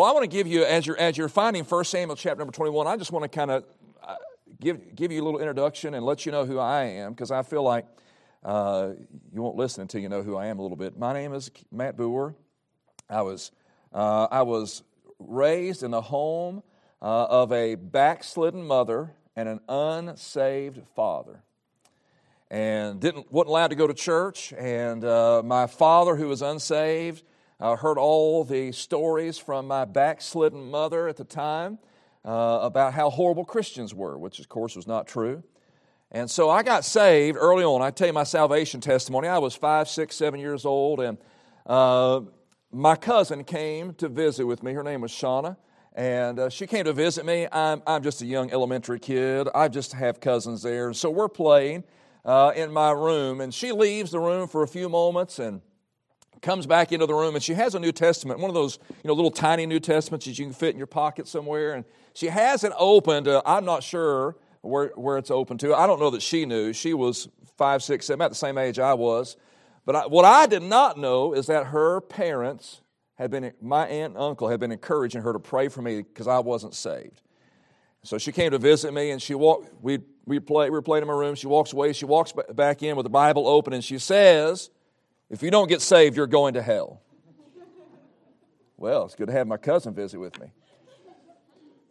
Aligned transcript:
Well, 0.00 0.08
I 0.08 0.12
want 0.12 0.22
to 0.22 0.34
give 0.34 0.46
you, 0.46 0.64
as 0.64 0.86
you're, 0.86 0.96
as 0.96 1.18
you're 1.18 1.28
finding 1.28 1.62
1 1.62 1.84
Samuel 1.84 2.16
chapter 2.16 2.38
number 2.38 2.54
21, 2.54 2.86
I 2.86 2.96
just 2.96 3.12
want 3.12 3.22
to 3.24 3.28
kind 3.28 3.50
of 3.50 3.64
uh, 4.02 4.14
give, 4.58 4.96
give 4.96 5.12
you 5.12 5.22
a 5.22 5.24
little 5.24 5.40
introduction 5.40 5.92
and 5.92 6.06
let 6.06 6.24
you 6.24 6.32
know 6.32 6.46
who 6.46 6.58
I 6.58 6.84
am, 6.84 7.12
because 7.12 7.30
I 7.30 7.42
feel 7.42 7.62
like 7.62 7.84
uh, 8.42 8.92
you 9.30 9.42
won't 9.42 9.56
listen 9.56 9.82
until 9.82 10.00
you 10.00 10.08
know 10.08 10.22
who 10.22 10.38
I 10.38 10.46
am 10.46 10.58
a 10.58 10.62
little 10.62 10.78
bit. 10.78 10.98
My 10.98 11.12
name 11.12 11.34
is 11.34 11.50
Matt 11.70 11.98
Boer. 11.98 12.34
I 13.10 13.20
was, 13.20 13.52
uh, 13.92 14.26
I 14.30 14.40
was 14.40 14.84
raised 15.18 15.82
in 15.82 15.90
the 15.90 16.00
home 16.00 16.62
uh, 17.02 17.24
of 17.26 17.52
a 17.52 17.74
backslidden 17.74 18.66
mother 18.66 19.12
and 19.36 19.50
an 19.50 19.60
unsaved 19.68 20.80
father. 20.96 21.42
And 22.50 23.02
didn't, 23.02 23.30
wasn't 23.30 23.50
allowed 23.50 23.68
to 23.68 23.76
go 23.76 23.86
to 23.86 23.92
church. 23.92 24.54
And 24.54 25.04
uh, 25.04 25.42
my 25.44 25.66
father, 25.66 26.16
who 26.16 26.26
was 26.26 26.40
unsaved, 26.40 27.22
I 27.62 27.76
heard 27.76 27.98
all 27.98 28.42
the 28.42 28.72
stories 28.72 29.36
from 29.36 29.66
my 29.66 29.84
backslidden 29.84 30.70
mother 30.70 31.08
at 31.08 31.18
the 31.18 31.24
time 31.24 31.78
uh, 32.24 32.60
about 32.62 32.94
how 32.94 33.10
horrible 33.10 33.44
Christians 33.44 33.94
were, 33.94 34.16
which 34.16 34.38
of 34.38 34.48
course 34.48 34.74
was 34.74 34.86
not 34.86 35.06
true. 35.06 35.42
And 36.10 36.30
so 36.30 36.48
I 36.48 36.62
got 36.62 36.86
saved 36.86 37.36
early 37.38 37.62
on. 37.62 37.82
I 37.82 37.90
tell 37.90 38.06
you 38.06 38.14
my 38.14 38.24
salvation 38.24 38.80
testimony. 38.80 39.28
I 39.28 39.36
was 39.36 39.54
five, 39.54 39.88
six, 39.88 40.16
seven 40.16 40.40
years 40.40 40.64
old, 40.64 41.00
and 41.00 41.18
uh, 41.66 42.22
my 42.72 42.96
cousin 42.96 43.44
came 43.44 43.92
to 43.94 44.08
visit 44.08 44.46
with 44.46 44.62
me. 44.62 44.72
Her 44.72 44.82
name 44.82 45.02
was 45.02 45.12
Shauna, 45.12 45.58
and 45.94 46.38
uh, 46.38 46.48
she 46.48 46.66
came 46.66 46.84
to 46.84 46.94
visit 46.94 47.26
me. 47.26 47.46
I'm, 47.52 47.82
I'm 47.86 48.02
just 48.02 48.22
a 48.22 48.26
young 48.26 48.50
elementary 48.50 48.98
kid. 48.98 49.48
I 49.54 49.68
just 49.68 49.92
have 49.92 50.18
cousins 50.18 50.62
there. 50.62 50.94
So 50.94 51.10
we're 51.10 51.28
playing 51.28 51.84
uh, 52.24 52.52
in 52.56 52.72
my 52.72 52.90
room, 52.90 53.42
and 53.42 53.52
she 53.52 53.70
leaves 53.70 54.12
the 54.12 54.20
room 54.20 54.48
for 54.48 54.62
a 54.62 54.68
few 54.68 54.88
moments 54.88 55.38
and 55.38 55.60
comes 56.42 56.66
back 56.66 56.92
into 56.92 57.06
the 57.06 57.14
room 57.14 57.34
and 57.34 57.44
she 57.44 57.54
has 57.54 57.74
a 57.74 57.80
New 57.80 57.92
Testament, 57.92 58.40
one 58.40 58.50
of 58.50 58.54
those 58.54 58.78
you 58.88 59.08
know 59.08 59.14
little 59.14 59.30
tiny 59.30 59.66
New 59.66 59.80
Testaments 59.80 60.26
that 60.26 60.38
you 60.38 60.44
can 60.44 60.54
fit 60.54 60.70
in 60.70 60.78
your 60.78 60.86
pocket 60.86 61.28
somewhere, 61.28 61.74
and 61.74 61.84
she 62.14 62.26
has 62.26 62.64
it 62.64 62.72
opened. 62.78 63.28
Uh, 63.28 63.42
I'm 63.44 63.64
not 63.64 63.82
sure 63.82 64.36
where 64.62 64.88
where 64.96 65.18
it's 65.18 65.30
open 65.30 65.58
to. 65.58 65.74
I 65.74 65.86
don't 65.86 66.00
know 66.00 66.10
that 66.10 66.22
she 66.22 66.46
knew. 66.46 66.72
She 66.72 66.94
was 66.94 67.28
five, 67.56 67.82
six, 67.82 68.06
seven, 68.06 68.20
about 68.20 68.30
the 68.30 68.36
same 68.36 68.58
age 68.58 68.78
I 68.78 68.94
was. 68.94 69.36
But 69.84 69.96
I, 69.96 70.06
what 70.06 70.24
I 70.24 70.46
did 70.46 70.62
not 70.62 70.98
know 70.98 71.32
is 71.32 71.46
that 71.46 71.66
her 71.66 72.00
parents 72.00 72.80
had 73.14 73.30
been, 73.30 73.52
my 73.60 73.86
aunt 73.86 74.14
and 74.14 74.22
uncle 74.22 74.48
had 74.48 74.60
been 74.60 74.72
encouraging 74.72 75.22
her 75.22 75.32
to 75.32 75.38
pray 75.38 75.68
for 75.68 75.82
me 75.82 76.02
because 76.02 76.26
I 76.26 76.38
wasn't 76.38 76.74
saved. 76.74 77.20
So 78.02 78.16
she 78.16 78.32
came 78.32 78.52
to 78.52 78.58
visit 78.58 78.94
me, 78.94 79.10
and 79.10 79.20
she 79.20 79.34
walked. 79.34 79.70
We 79.82 79.98
we 80.24 80.40
play. 80.40 80.66
We 80.66 80.70
were 80.70 80.82
playing 80.82 81.02
in 81.02 81.08
my 81.08 81.14
room. 81.14 81.34
She 81.34 81.46
walks 81.46 81.72
away. 81.72 81.92
She 81.92 82.06
walks 82.06 82.32
back 82.54 82.82
in 82.82 82.96
with 82.96 83.04
the 83.04 83.10
Bible 83.10 83.46
open, 83.46 83.74
and 83.74 83.84
she 83.84 83.98
says, 83.98 84.70
if 85.30 85.42
you 85.42 85.50
don't 85.50 85.68
get 85.68 85.80
saved, 85.80 86.16
you're 86.16 86.26
going 86.26 86.54
to 86.54 86.62
hell. 86.62 87.00
Well, 88.76 89.04
it's 89.04 89.14
good 89.14 89.28
to 89.28 89.32
have 89.32 89.46
my 89.46 89.58
cousin 89.58 89.94
visit 89.94 90.18
with 90.18 90.40
me. 90.40 90.52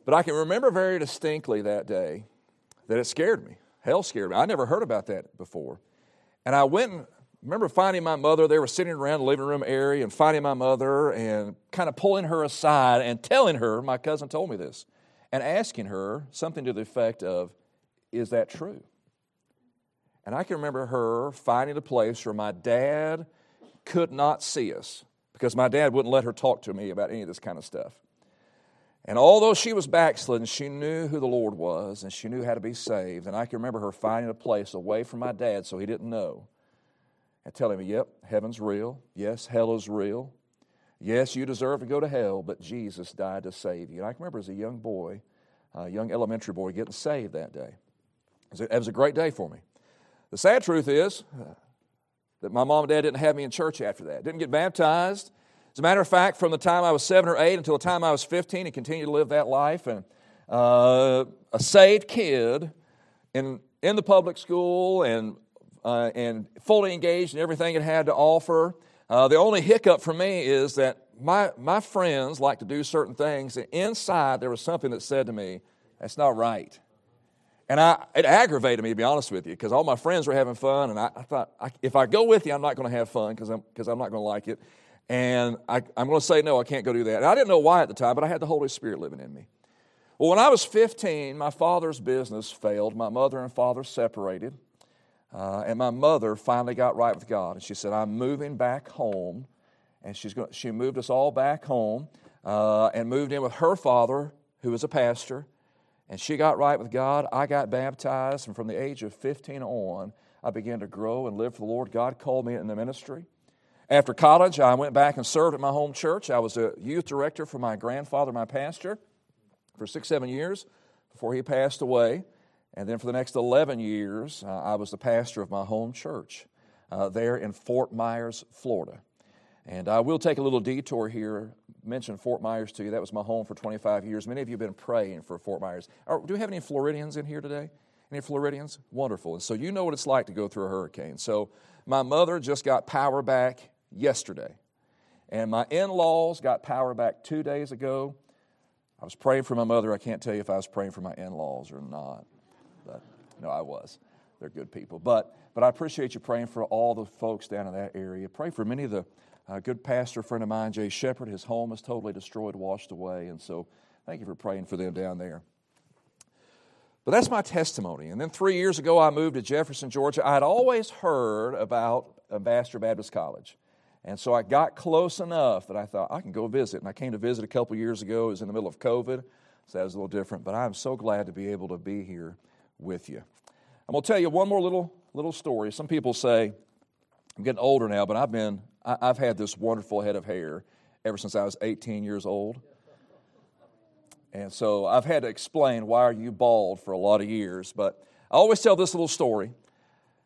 But 0.06 0.14
I 0.14 0.24
can 0.24 0.34
remember 0.34 0.72
very 0.72 1.00
distinctly 1.00 1.62
that 1.62 1.88
day 1.88 2.26
that 2.88 2.98
it 2.98 3.06
scared 3.06 3.46
me. 3.48 3.56
Hell 3.82 4.04
scared 4.04 4.32
me. 4.32 4.36
I 4.36 4.46
never 4.46 4.66
heard 4.66 4.84
about 4.84 5.06
that 5.06 5.38
before. 5.38 5.80
And 6.46 6.56
I 6.56 6.64
went 6.64 6.92
and 6.92 7.06
remember 7.44 7.70
finding 7.70 8.04
my 8.04 8.16
mother. 8.16 8.48
They 8.48 8.60
were 8.60 8.68
sitting 8.68 8.92
around 8.92 9.20
the 9.20 9.26
living 9.26 9.46
room 9.46 9.64
area 9.66 10.04
and 10.04 10.12
finding 10.12 10.44
my 10.44 10.56
mother 10.56 11.12
and 11.12 11.56
kind 11.72 11.88
of 11.88 11.96
pulling 11.96 12.26
her 12.26 12.44
aside 12.44 13.02
and 13.02 13.22
telling 13.22 13.58
her, 13.58 13.82
my 13.82 13.98
cousin 13.98 14.28
told 14.28 14.50
me 14.50 14.56
this, 14.56 14.86
and 15.32 15.44
asking 15.44 15.86
her 15.86 16.28
something 16.32 16.66
to 16.66 16.74
the 16.74 16.82
effect 16.82 17.22
of, 17.24 17.52
Is 18.12 18.32
that 18.32 18.50
true? 18.50 18.84
And 20.26 20.36
I 20.36 20.44
can 20.44 20.58
remember 20.58 20.86
her 20.88 21.32
finding 21.32 21.78
a 21.78 21.82
place 21.82 22.26
where 22.26 22.34
my 22.34 22.52
dad 22.52 23.26
could 23.86 24.12
not 24.12 24.44
see 24.44 24.74
us 24.74 25.06
because 25.34 25.56
my 25.56 25.68
dad 25.68 25.94
wouldn't 25.94 26.12
let 26.12 26.24
her 26.24 26.34
talk 26.34 26.62
to 26.64 26.74
me 26.74 26.90
about 26.90 27.10
any 27.10 27.22
of 27.22 27.28
this 27.28 27.40
kind 27.40 27.58
of 27.58 27.66
stuff. 27.66 27.94
And 29.06 29.18
although 29.18 29.54
she 29.54 29.74
was 29.74 29.88
backslidden, 29.88 30.46
she 30.46 30.70
knew 30.70 31.08
who 31.08 31.20
the 31.20 31.28
Lord 31.28 31.56
was 31.56 32.04
and 32.04 32.14
she 32.14 32.28
knew 32.28 32.44
how 32.44 32.54
to 32.54 32.60
be 32.60 32.74
saved. 32.74 33.26
And 33.26 33.36
I 33.36 33.46
can 33.46 33.58
remember 33.58 33.80
her 33.80 33.92
finding 33.92 34.30
a 34.30 34.36
place 34.36 34.74
away 34.74 35.04
from 35.04 35.20
my 35.20 35.32
dad 35.32 35.66
so 35.66 35.80
he 35.80 35.86
didn't 35.86 36.10
know 36.10 36.48
and 37.46 37.54
telling 37.54 37.80
me, 37.80 37.86
Yep, 37.86 38.08
heaven's 38.26 38.60
real. 38.60 39.02
Yes, 39.16 39.48
hell 39.48 39.74
is 39.76 39.90
real. 39.90 40.32
Yes, 41.00 41.36
you 41.36 41.46
deserve 41.46 41.80
to 41.80 41.86
go 41.86 42.00
to 42.00 42.08
hell, 42.08 42.44
but 42.44 42.60
Jesus 42.60 43.14
died 43.14 43.44
to 43.44 43.52
save 43.52 43.90
you. 43.90 44.00
And 44.00 44.06
I 44.06 44.12
can 44.12 44.22
remember 44.24 44.40
as 44.40 44.50
a 44.50 44.54
young 44.54 44.78
boy, 44.78 45.22
a 45.74 45.88
young 45.88 46.12
elementary 46.12 46.54
boy, 46.54 46.74
getting 46.74 46.92
saved 46.92 47.34
that 47.34 47.54
day. 47.54 47.76
It 48.52 48.78
was 48.78 48.88
a 48.88 48.92
great 48.92 49.16
day 49.16 49.32
for 49.32 49.50
me. 49.50 49.60
The 50.32 50.38
sad 50.38 50.64
truth 50.64 50.88
is 50.88 51.24
that 52.42 52.52
my 52.52 52.64
mom 52.64 52.84
and 52.84 52.90
dad 52.90 53.02
didn't 53.02 53.18
have 53.18 53.36
me 53.36 53.44
in 53.44 53.52
church 53.52 53.82
after 53.82 54.04
that. 54.06 54.24
Didn't 54.24 54.40
get 54.40 54.52
baptized. 54.52 55.32
As 55.74 55.80
a 55.80 55.82
matter 55.82 56.02
of 56.02 56.08
fact, 56.08 56.38
from 56.38 56.52
the 56.52 56.58
time 56.58 56.84
I 56.84 56.92
was 56.92 57.04
seven 57.04 57.30
or 57.30 57.38
eight 57.38 57.56
until 57.56 57.78
the 57.78 57.84
time 57.84 58.04
I 58.04 58.12
was 58.12 58.24
15, 58.24 58.66
he 58.66 58.72
continued 58.72 59.06
to 59.06 59.12
live 59.12 59.30
that 59.30 59.48
life. 59.48 59.88
And 59.88 60.04
uh, 60.48 61.26
a 61.52 61.60
saved 61.60 62.08
kid 62.08 62.72
in, 63.34 63.60
in 63.82 63.96
the 63.96 64.04
public 64.04 64.38
school 64.38 65.04
and, 65.04 65.36
uh, 65.84 66.12
and 66.16 66.46
fully 66.62 66.94
engaged 66.94 67.34
in 67.34 67.40
everything 67.40 67.76
it 67.76 67.82
had 67.82 68.06
to 68.08 68.14
offer. 68.14 68.76
Uh, 69.10 69.28
the 69.28 69.36
only 69.36 69.62
hiccup 69.62 70.02
for 70.02 70.14
me 70.14 70.46
is 70.46 70.76
that 70.76 71.08
my, 71.20 71.52
my 71.58 71.80
friends 71.80 72.40
like 72.40 72.60
to 72.60 72.66
do 72.66 72.84
certain 72.84 73.16
things, 73.16 73.58
and 73.58 73.68
inside 73.72 74.40
there 74.40 74.50
was 74.50 74.62
something 74.62 74.92
that 74.92 75.02
said 75.02 75.26
to 75.26 75.34
me, 75.34 75.62
That's 76.00 76.18
not 76.18 76.36
right. 76.36 76.80
And 77.70 77.80
I, 77.80 78.04
it 78.16 78.26
aggravated 78.26 78.84
me, 78.84 78.90
to 78.90 78.96
be 78.96 79.04
honest 79.04 79.32
with 79.32 79.46
you, 79.46 79.54
because 79.54 79.72
all 79.72 79.84
my 79.84 79.96
friends 79.96 80.26
were 80.26 80.34
having 80.34 80.56
fun, 80.56 80.90
and 80.90 81.00
I, 81.00 81.12
I 81.16 81.22
thought, 81.22 81.52
I, 81.62 81.72
if 81.84 81.96
I 81.96 82.08
go 82.08 82.24
with 82.24 82.48
you, 82.48 82.54
I'm 82.54 82.62
not 82.62 82.76
going 82.76 82.90
to 82.90 82.98
have 82.98 83.10
fun 83.10 83.36
because 83.36 83.50
I'm, 83.50 83.64
cause 83.76 83.88
I'm 83.88 84.00
not 84.00 84.10
going 84.10 84.22
to 84.22 84.28
like 84.28 84.48
it. 84.48 84.60
And 85.08 85.58
I, 85.68 85.78
am 85.96 86.08
going 86.08 86.20
to 86.20 86.26
say, 86.26 86.42
no, 86.42 86.60
I 86.60 86.64
can't 86.64 86.84
go 86.84 86.94
do 86.94 87.04
that. 87.04 87.18
And 87.18 87.26
I 87.26 87.36
didn't 87.36 87.48
know 87.48 87.60
why 87.60 87.84
at 87.84 87.88
the 87.88 87.94
time, 87.94 88.16
but 88.16 88.24
I 88.24 88.28
had 88.28 88.40
the 88.40 88.48
Holy 88.48 88.70
Spirit 88.70 89.00
living 89.00 89.20
in 89.20 89.32
me. 89.32 89.48
Well, 90.18 90.32
when 90.32 90.40
I 90.40 90.50
was 90.50 90.66
15, 90.66 91.38
my 91.38 91.52
father's 91.52 92.00
business 92.00 92.52
failed. 92.52 92.96
My 92.96 93.10
mother 93.10 93.40
and 93.40 93.54
father 93.54 93.84
separated. 93.84 94.58
Uh, 95.32 95.64
and 95.66 95.78
my 95.78 95.92
mother 95.92 96.36
finally 96.36 96.74
got 96.74 96.96
right 96.96 97.16
with 97.16 97.28
God. 97.28 97.56
And 97.56 97.64
she 97.64 97.76
said, 97.76 97.94
I'm 97.94 98.14
moving 98.18 98.58
back 98.58 98.90
home. 98.90 99.46
And 100.04 100.18
she's 100.18 100.34
going, 100.34 100.52
she 100.52 100.72
moved 100.72 100.98
us 100.98 101.10
all 101.10 101.32
back 101.32 101.66
home 101.66 102.08
uh, 102.44 102.88
and 102.96 103.08
moved 103.08 103.32
in 103.32 103.44
with 103.44 103.54
her 103.54 103.76
father, 103.76 104.34
who 104.62 104.72
was 104.72 104.84
a 104.84 104.88
pastor 104.88 105.46
and 106.10 106.20
she 106.20 106.38
got 106.38 106.58
right 106.58 106.80
with 106.80 106.92
God. 106.92 107.28
I 107.32 107.46
got 107.46 107.70
baptized, 107.70 108.48
and 108.48 108.56
from 108.56 108.68
the 108.68 108.82
age 108.82 109.04
of 109.04 109.14
15 109.14 109.62
on, 109.62 110.14
I 110.44 110.50
began 110.50 110.80
to 110.80 110.88
grow 110.88 111.28
and 111.28 111.38
live 111.38 111.54
for 111.54 111.60
the 111.60 111.66
Lord. 111.66 111.92
God 111.92 112.18
called 112.18 112.46
me 112.46 112.56
in 112.56 112.68
the 112.68 112.76
ministry. 112.76 113.26
After 113.90 114.14
college, 114.14 114.60
I 114.60 114.76
went 114.76 114.94
back 114.94 115.18
and 115.18 115.26
served 115.26 115.56
at 115.56 115.60
my 115.60 115.70
home 115.70 115.94
church. 115.94 116.30
I 116.30 116.40
was 116.40 116.58
a 116.58 116.74
youth 116.78 117.06
director 117.06 117.46
for 117.46 117.60
my 117.60 117.76
grandfather, 117.76 118.32
my 118.32 118.46
pastor, 118.46 119.00
for 119.78 119.88
six, 119.88 120.08
seven 120.08 120.30
years 120.30 120.66
before 121.12 121.34
he 121.34 121.42
passed 121.42 121.82
away. 121.82 122.24
And 122.76 122.88
then 122.88 123.00
for 123.00 123.08
the 123.08 123.14
next 123.14 123.36
11 123.36 123.80
years, 123.80 124.44
uh, 124.46 124.62
I 124.62 124.76
was 124.76 124.92
the 124.92 124.98
pastor 124.98 125.42
of 125.42 125.50
my 125.50 125.66
home 125.66 125.92
church 125.92 126.46
uh, 126.92 127.10
there 127.10 127.36
in 127.36 127.52
Fort 127.52 127.94
Myers, 127.94 128.46
Florida. 128.52 129.02
And 129.66 129.88
I 129.88 130.00
will 130.00 130.20
take 130.20 130.38
a 130.38 130.42
little 130.42 130.60
detour 130.60 131.10
here, 131.10 131.52
mention 131.90 132.18
Fort 132.18 132.42
Myers 132.42 132.72
to 132.74 132.84
you. 132.84 132.92
That 132.92 133.02
was 133.02 133.12
my 133.12 133.22
home 133.22 133.46
for 133.46 133.56
25 133.56 134.06
years. 134.06 134.28
Many 134.28 134.42
of 134.42 134.50
you 134.50 134.54
have 134.54 134.60
been 134.60 134.74
praying 134.74 135.24
for 135.24 135.38
Fort 135.38 135.62
Myers. 135.62 135.88
do 136.08 136.34
we 136.34 136.40
have 136.40 136.50
any 136.50 136.60
Floridians 136.60 137.18
in 137.18 137.26
here 137.26 137.42
today? 137.42 137.70
Any 138.12 138.22
Floridians? 138.22 138.80
Wonderful. 138.92 139.34
And 139.34 139.44
so 139.44 139.54
you 139.54 139.72
know 139.72 139.84
what 139.84 139.94
it's 139.94 140.08
like 140.08 140.26
to 140.28 140.34
go 140.34 140.48
through 140.48 140.66
a 140.66 140.70
hurricane. 140.70 141.18
So 141.18 141.50
my 141.86 142.02
mother 142.02 142.40
just 142.40 142.64
got 142.64 142.88
power 142.88 143.22
back 143.22 143.70
yesterday. 143.92 144.56
And 145.30 145.52
my 145.52 145.66
in 145.70 145.90
laws 145.90 146.42
got 146.42 146.64
power 146.64 146.94
back 146.94 147.24
two 147.24 147.44
days 147.44 147.72
ago. 147.72 148.16
I 149.02 149.06
was 149.06 149.16
praying 149.16 149.44
for 149.44 149.56
my 149.56 149.64
mother. 149.64 149.94
I 149.94 149.98
can't 149.98 150.22
tell 150.22 150.34
you 150.34 150.42
if 150.42 150.50
I 150.50 150.56
was 150.56 150.68
praying 150.68 150.92
for 150.92 151.02
my 151.02 151.14
in 151.18 151.34
laws 151.34 151.72
or 151.72 151.82
not. 151.82 152.26
But 152.86 153.02
no, 153.42 153.50
I 153.50 153.62
was. 153.62 154.00
They're 154.40 154.50
good 154.50 154.72
people. 154.72 155.00
But, 155.00 155.36
but 155.54 155.64
I 155.64 155.68
appreciate 155.68 156.14
you 156.14 156.20
praying 156.20 156.48
for 156.48 156.64
all 156.66 156.96
the 156.96 157.06
folks 157.06 157.48
down 157.48 157.68
in 157.68 157.74
that 157.74 157.92
area. 157.96 158.28
Pray 158.28 158.50
for 158.50 158.66
many 158.66 158.84
of 158.84 158.92
the 158.92 159.06
a 159.50 159.62
good 159.62 159.84
pastor 159.84 160.22
friend 160.22 160.44
of 160.44 160.50
mine, 160.50 160.72
Jay 160.72 160.90
Shepard, 160.90 161.28
his 161.28 161.44
home 161.44 161.72
is 161.72 161.82
totally 161.82 162.14
destroyed, 162.14 162.56
washed 162.56 162.92
away. 162.92 163.28
And 163.28 163.42
so 163.42 163.68
thank 164.06 164.20
you 164.20 164.26
for 164.26 164.36
praying 164.36 164.66
for 164.66 164.78
them 164.78 164.94
down 164.94 165.18
there. 165.18 165.42
But 167.06 167.12
that's 167.12 167.30
my 167.30 167.42
testimony. 167.42 168.10
And 168.10 168.22
then 168.22 168.30
three 168.30 168.56
years 168.56 168.78
ago, 168.78 169.00
I 169.00 169.10
moved 169.10 169.36
to 169.36 169.42
Jefferson, 169.42 169.90
Georgia. 169.90 170.26
I 170.26 170.36
had 170.36 170.44
always 170.44 170.90
heard 170.90 171.56
about 171.56 172.14
Ambassador 172.32 172.78
Baptist 172.78 173.12
College. 173.12 173.58
And 174.06 174.20
so 174.20 174.34
I 174.34 174.44
got 174.44 174.76
close 174.76 175.20
enough 175.20 175.68
that 175.68 175.76
I 175.76 175.86
thought 175.86 176.12
I 176.12 176.22
can 176.22 176.32
go 176.32 176.48
visit. 176.48 176.80
And 176.80 176.88
I 176.88 176.94
came 176.94 177.12
to 177.12 177.18
visit 177.18 177.44
a 177.44 177.48
couple 177.48 177.76
years 177.76 178.02
ago. 178.02 178.28
It 178.28 178.30
was 178.30 178.42
in 178.42 178.48
the 178.48 178.54
middle 178.54 178.70
of 178.70 178.80
COVID, 178.80 179.24
so 179.68 179.78
that 179.78 179.84
was 179.84 179.96
a 179.96 179.98
little 179.98 180.08
different. 180.08 180.44
But 180.44 180.56
I'm 180.56 180.74
so 180.74 180.96
glad 180.96 181.26
to 181.26 181.32
be 181.32 181.48
able 181.50 181.68
to 181.70 181.78
be 181.78 182.04
here 182.04 182.38
with 182.78 183.10
you. 183.10 183.24
I'm 183.88 183.94
going 183.94 184.04
to 184.04 184.08
tell 184.08 184.20
you 184.20 184.30
one 184.30 184.48
more 184.48 184.62
little, 184.62 184.94
little 185.14 185.32
story. 185.32 185.72
Some 185.72 185.88
people 185.88 186.14
say, 186.14 186.54
I'm 187.38 187.44
getting 187.44 187.60
older 187.60 187.88
now, 187.90 188.06
but 188.06 188.16
I've 188.16 188.32
been 188.32 188.62
I've 189.02 189.18
had 189.18 189.38
this 189.38 189.58
wonderful 189.58 190.02
head 190.02 190.16
of 190.16 190.26
hair 190.26 190.64
ever 191.06 191.18
since 191.18 191.36
I 191.36 191.44
was 191.44 191.58
18 191.62 192.04
years 192.04 192.26
old. 192.26 192.60
And 194.32 194.54
so 194.54 194.86
I've 194.86 195.06
had 195.06 195.24
to 195.24 195.28
explain 195.30 195.88
why 195.88 196.02
are 196.02 196.14
you 196.14 196.32
bald 196.32 196.82
for 196.82 196.92
a 196.92 196.98
lot 196.98 197.22
of 197.22 197.30
years, 197.30 197.74
but 197.74 198.04
I 198.30 198.36
always 198.36 198.62
tell 198.62 198.76
this 198.76 198.94
little 198.94 199.08
story. 199.08 199.52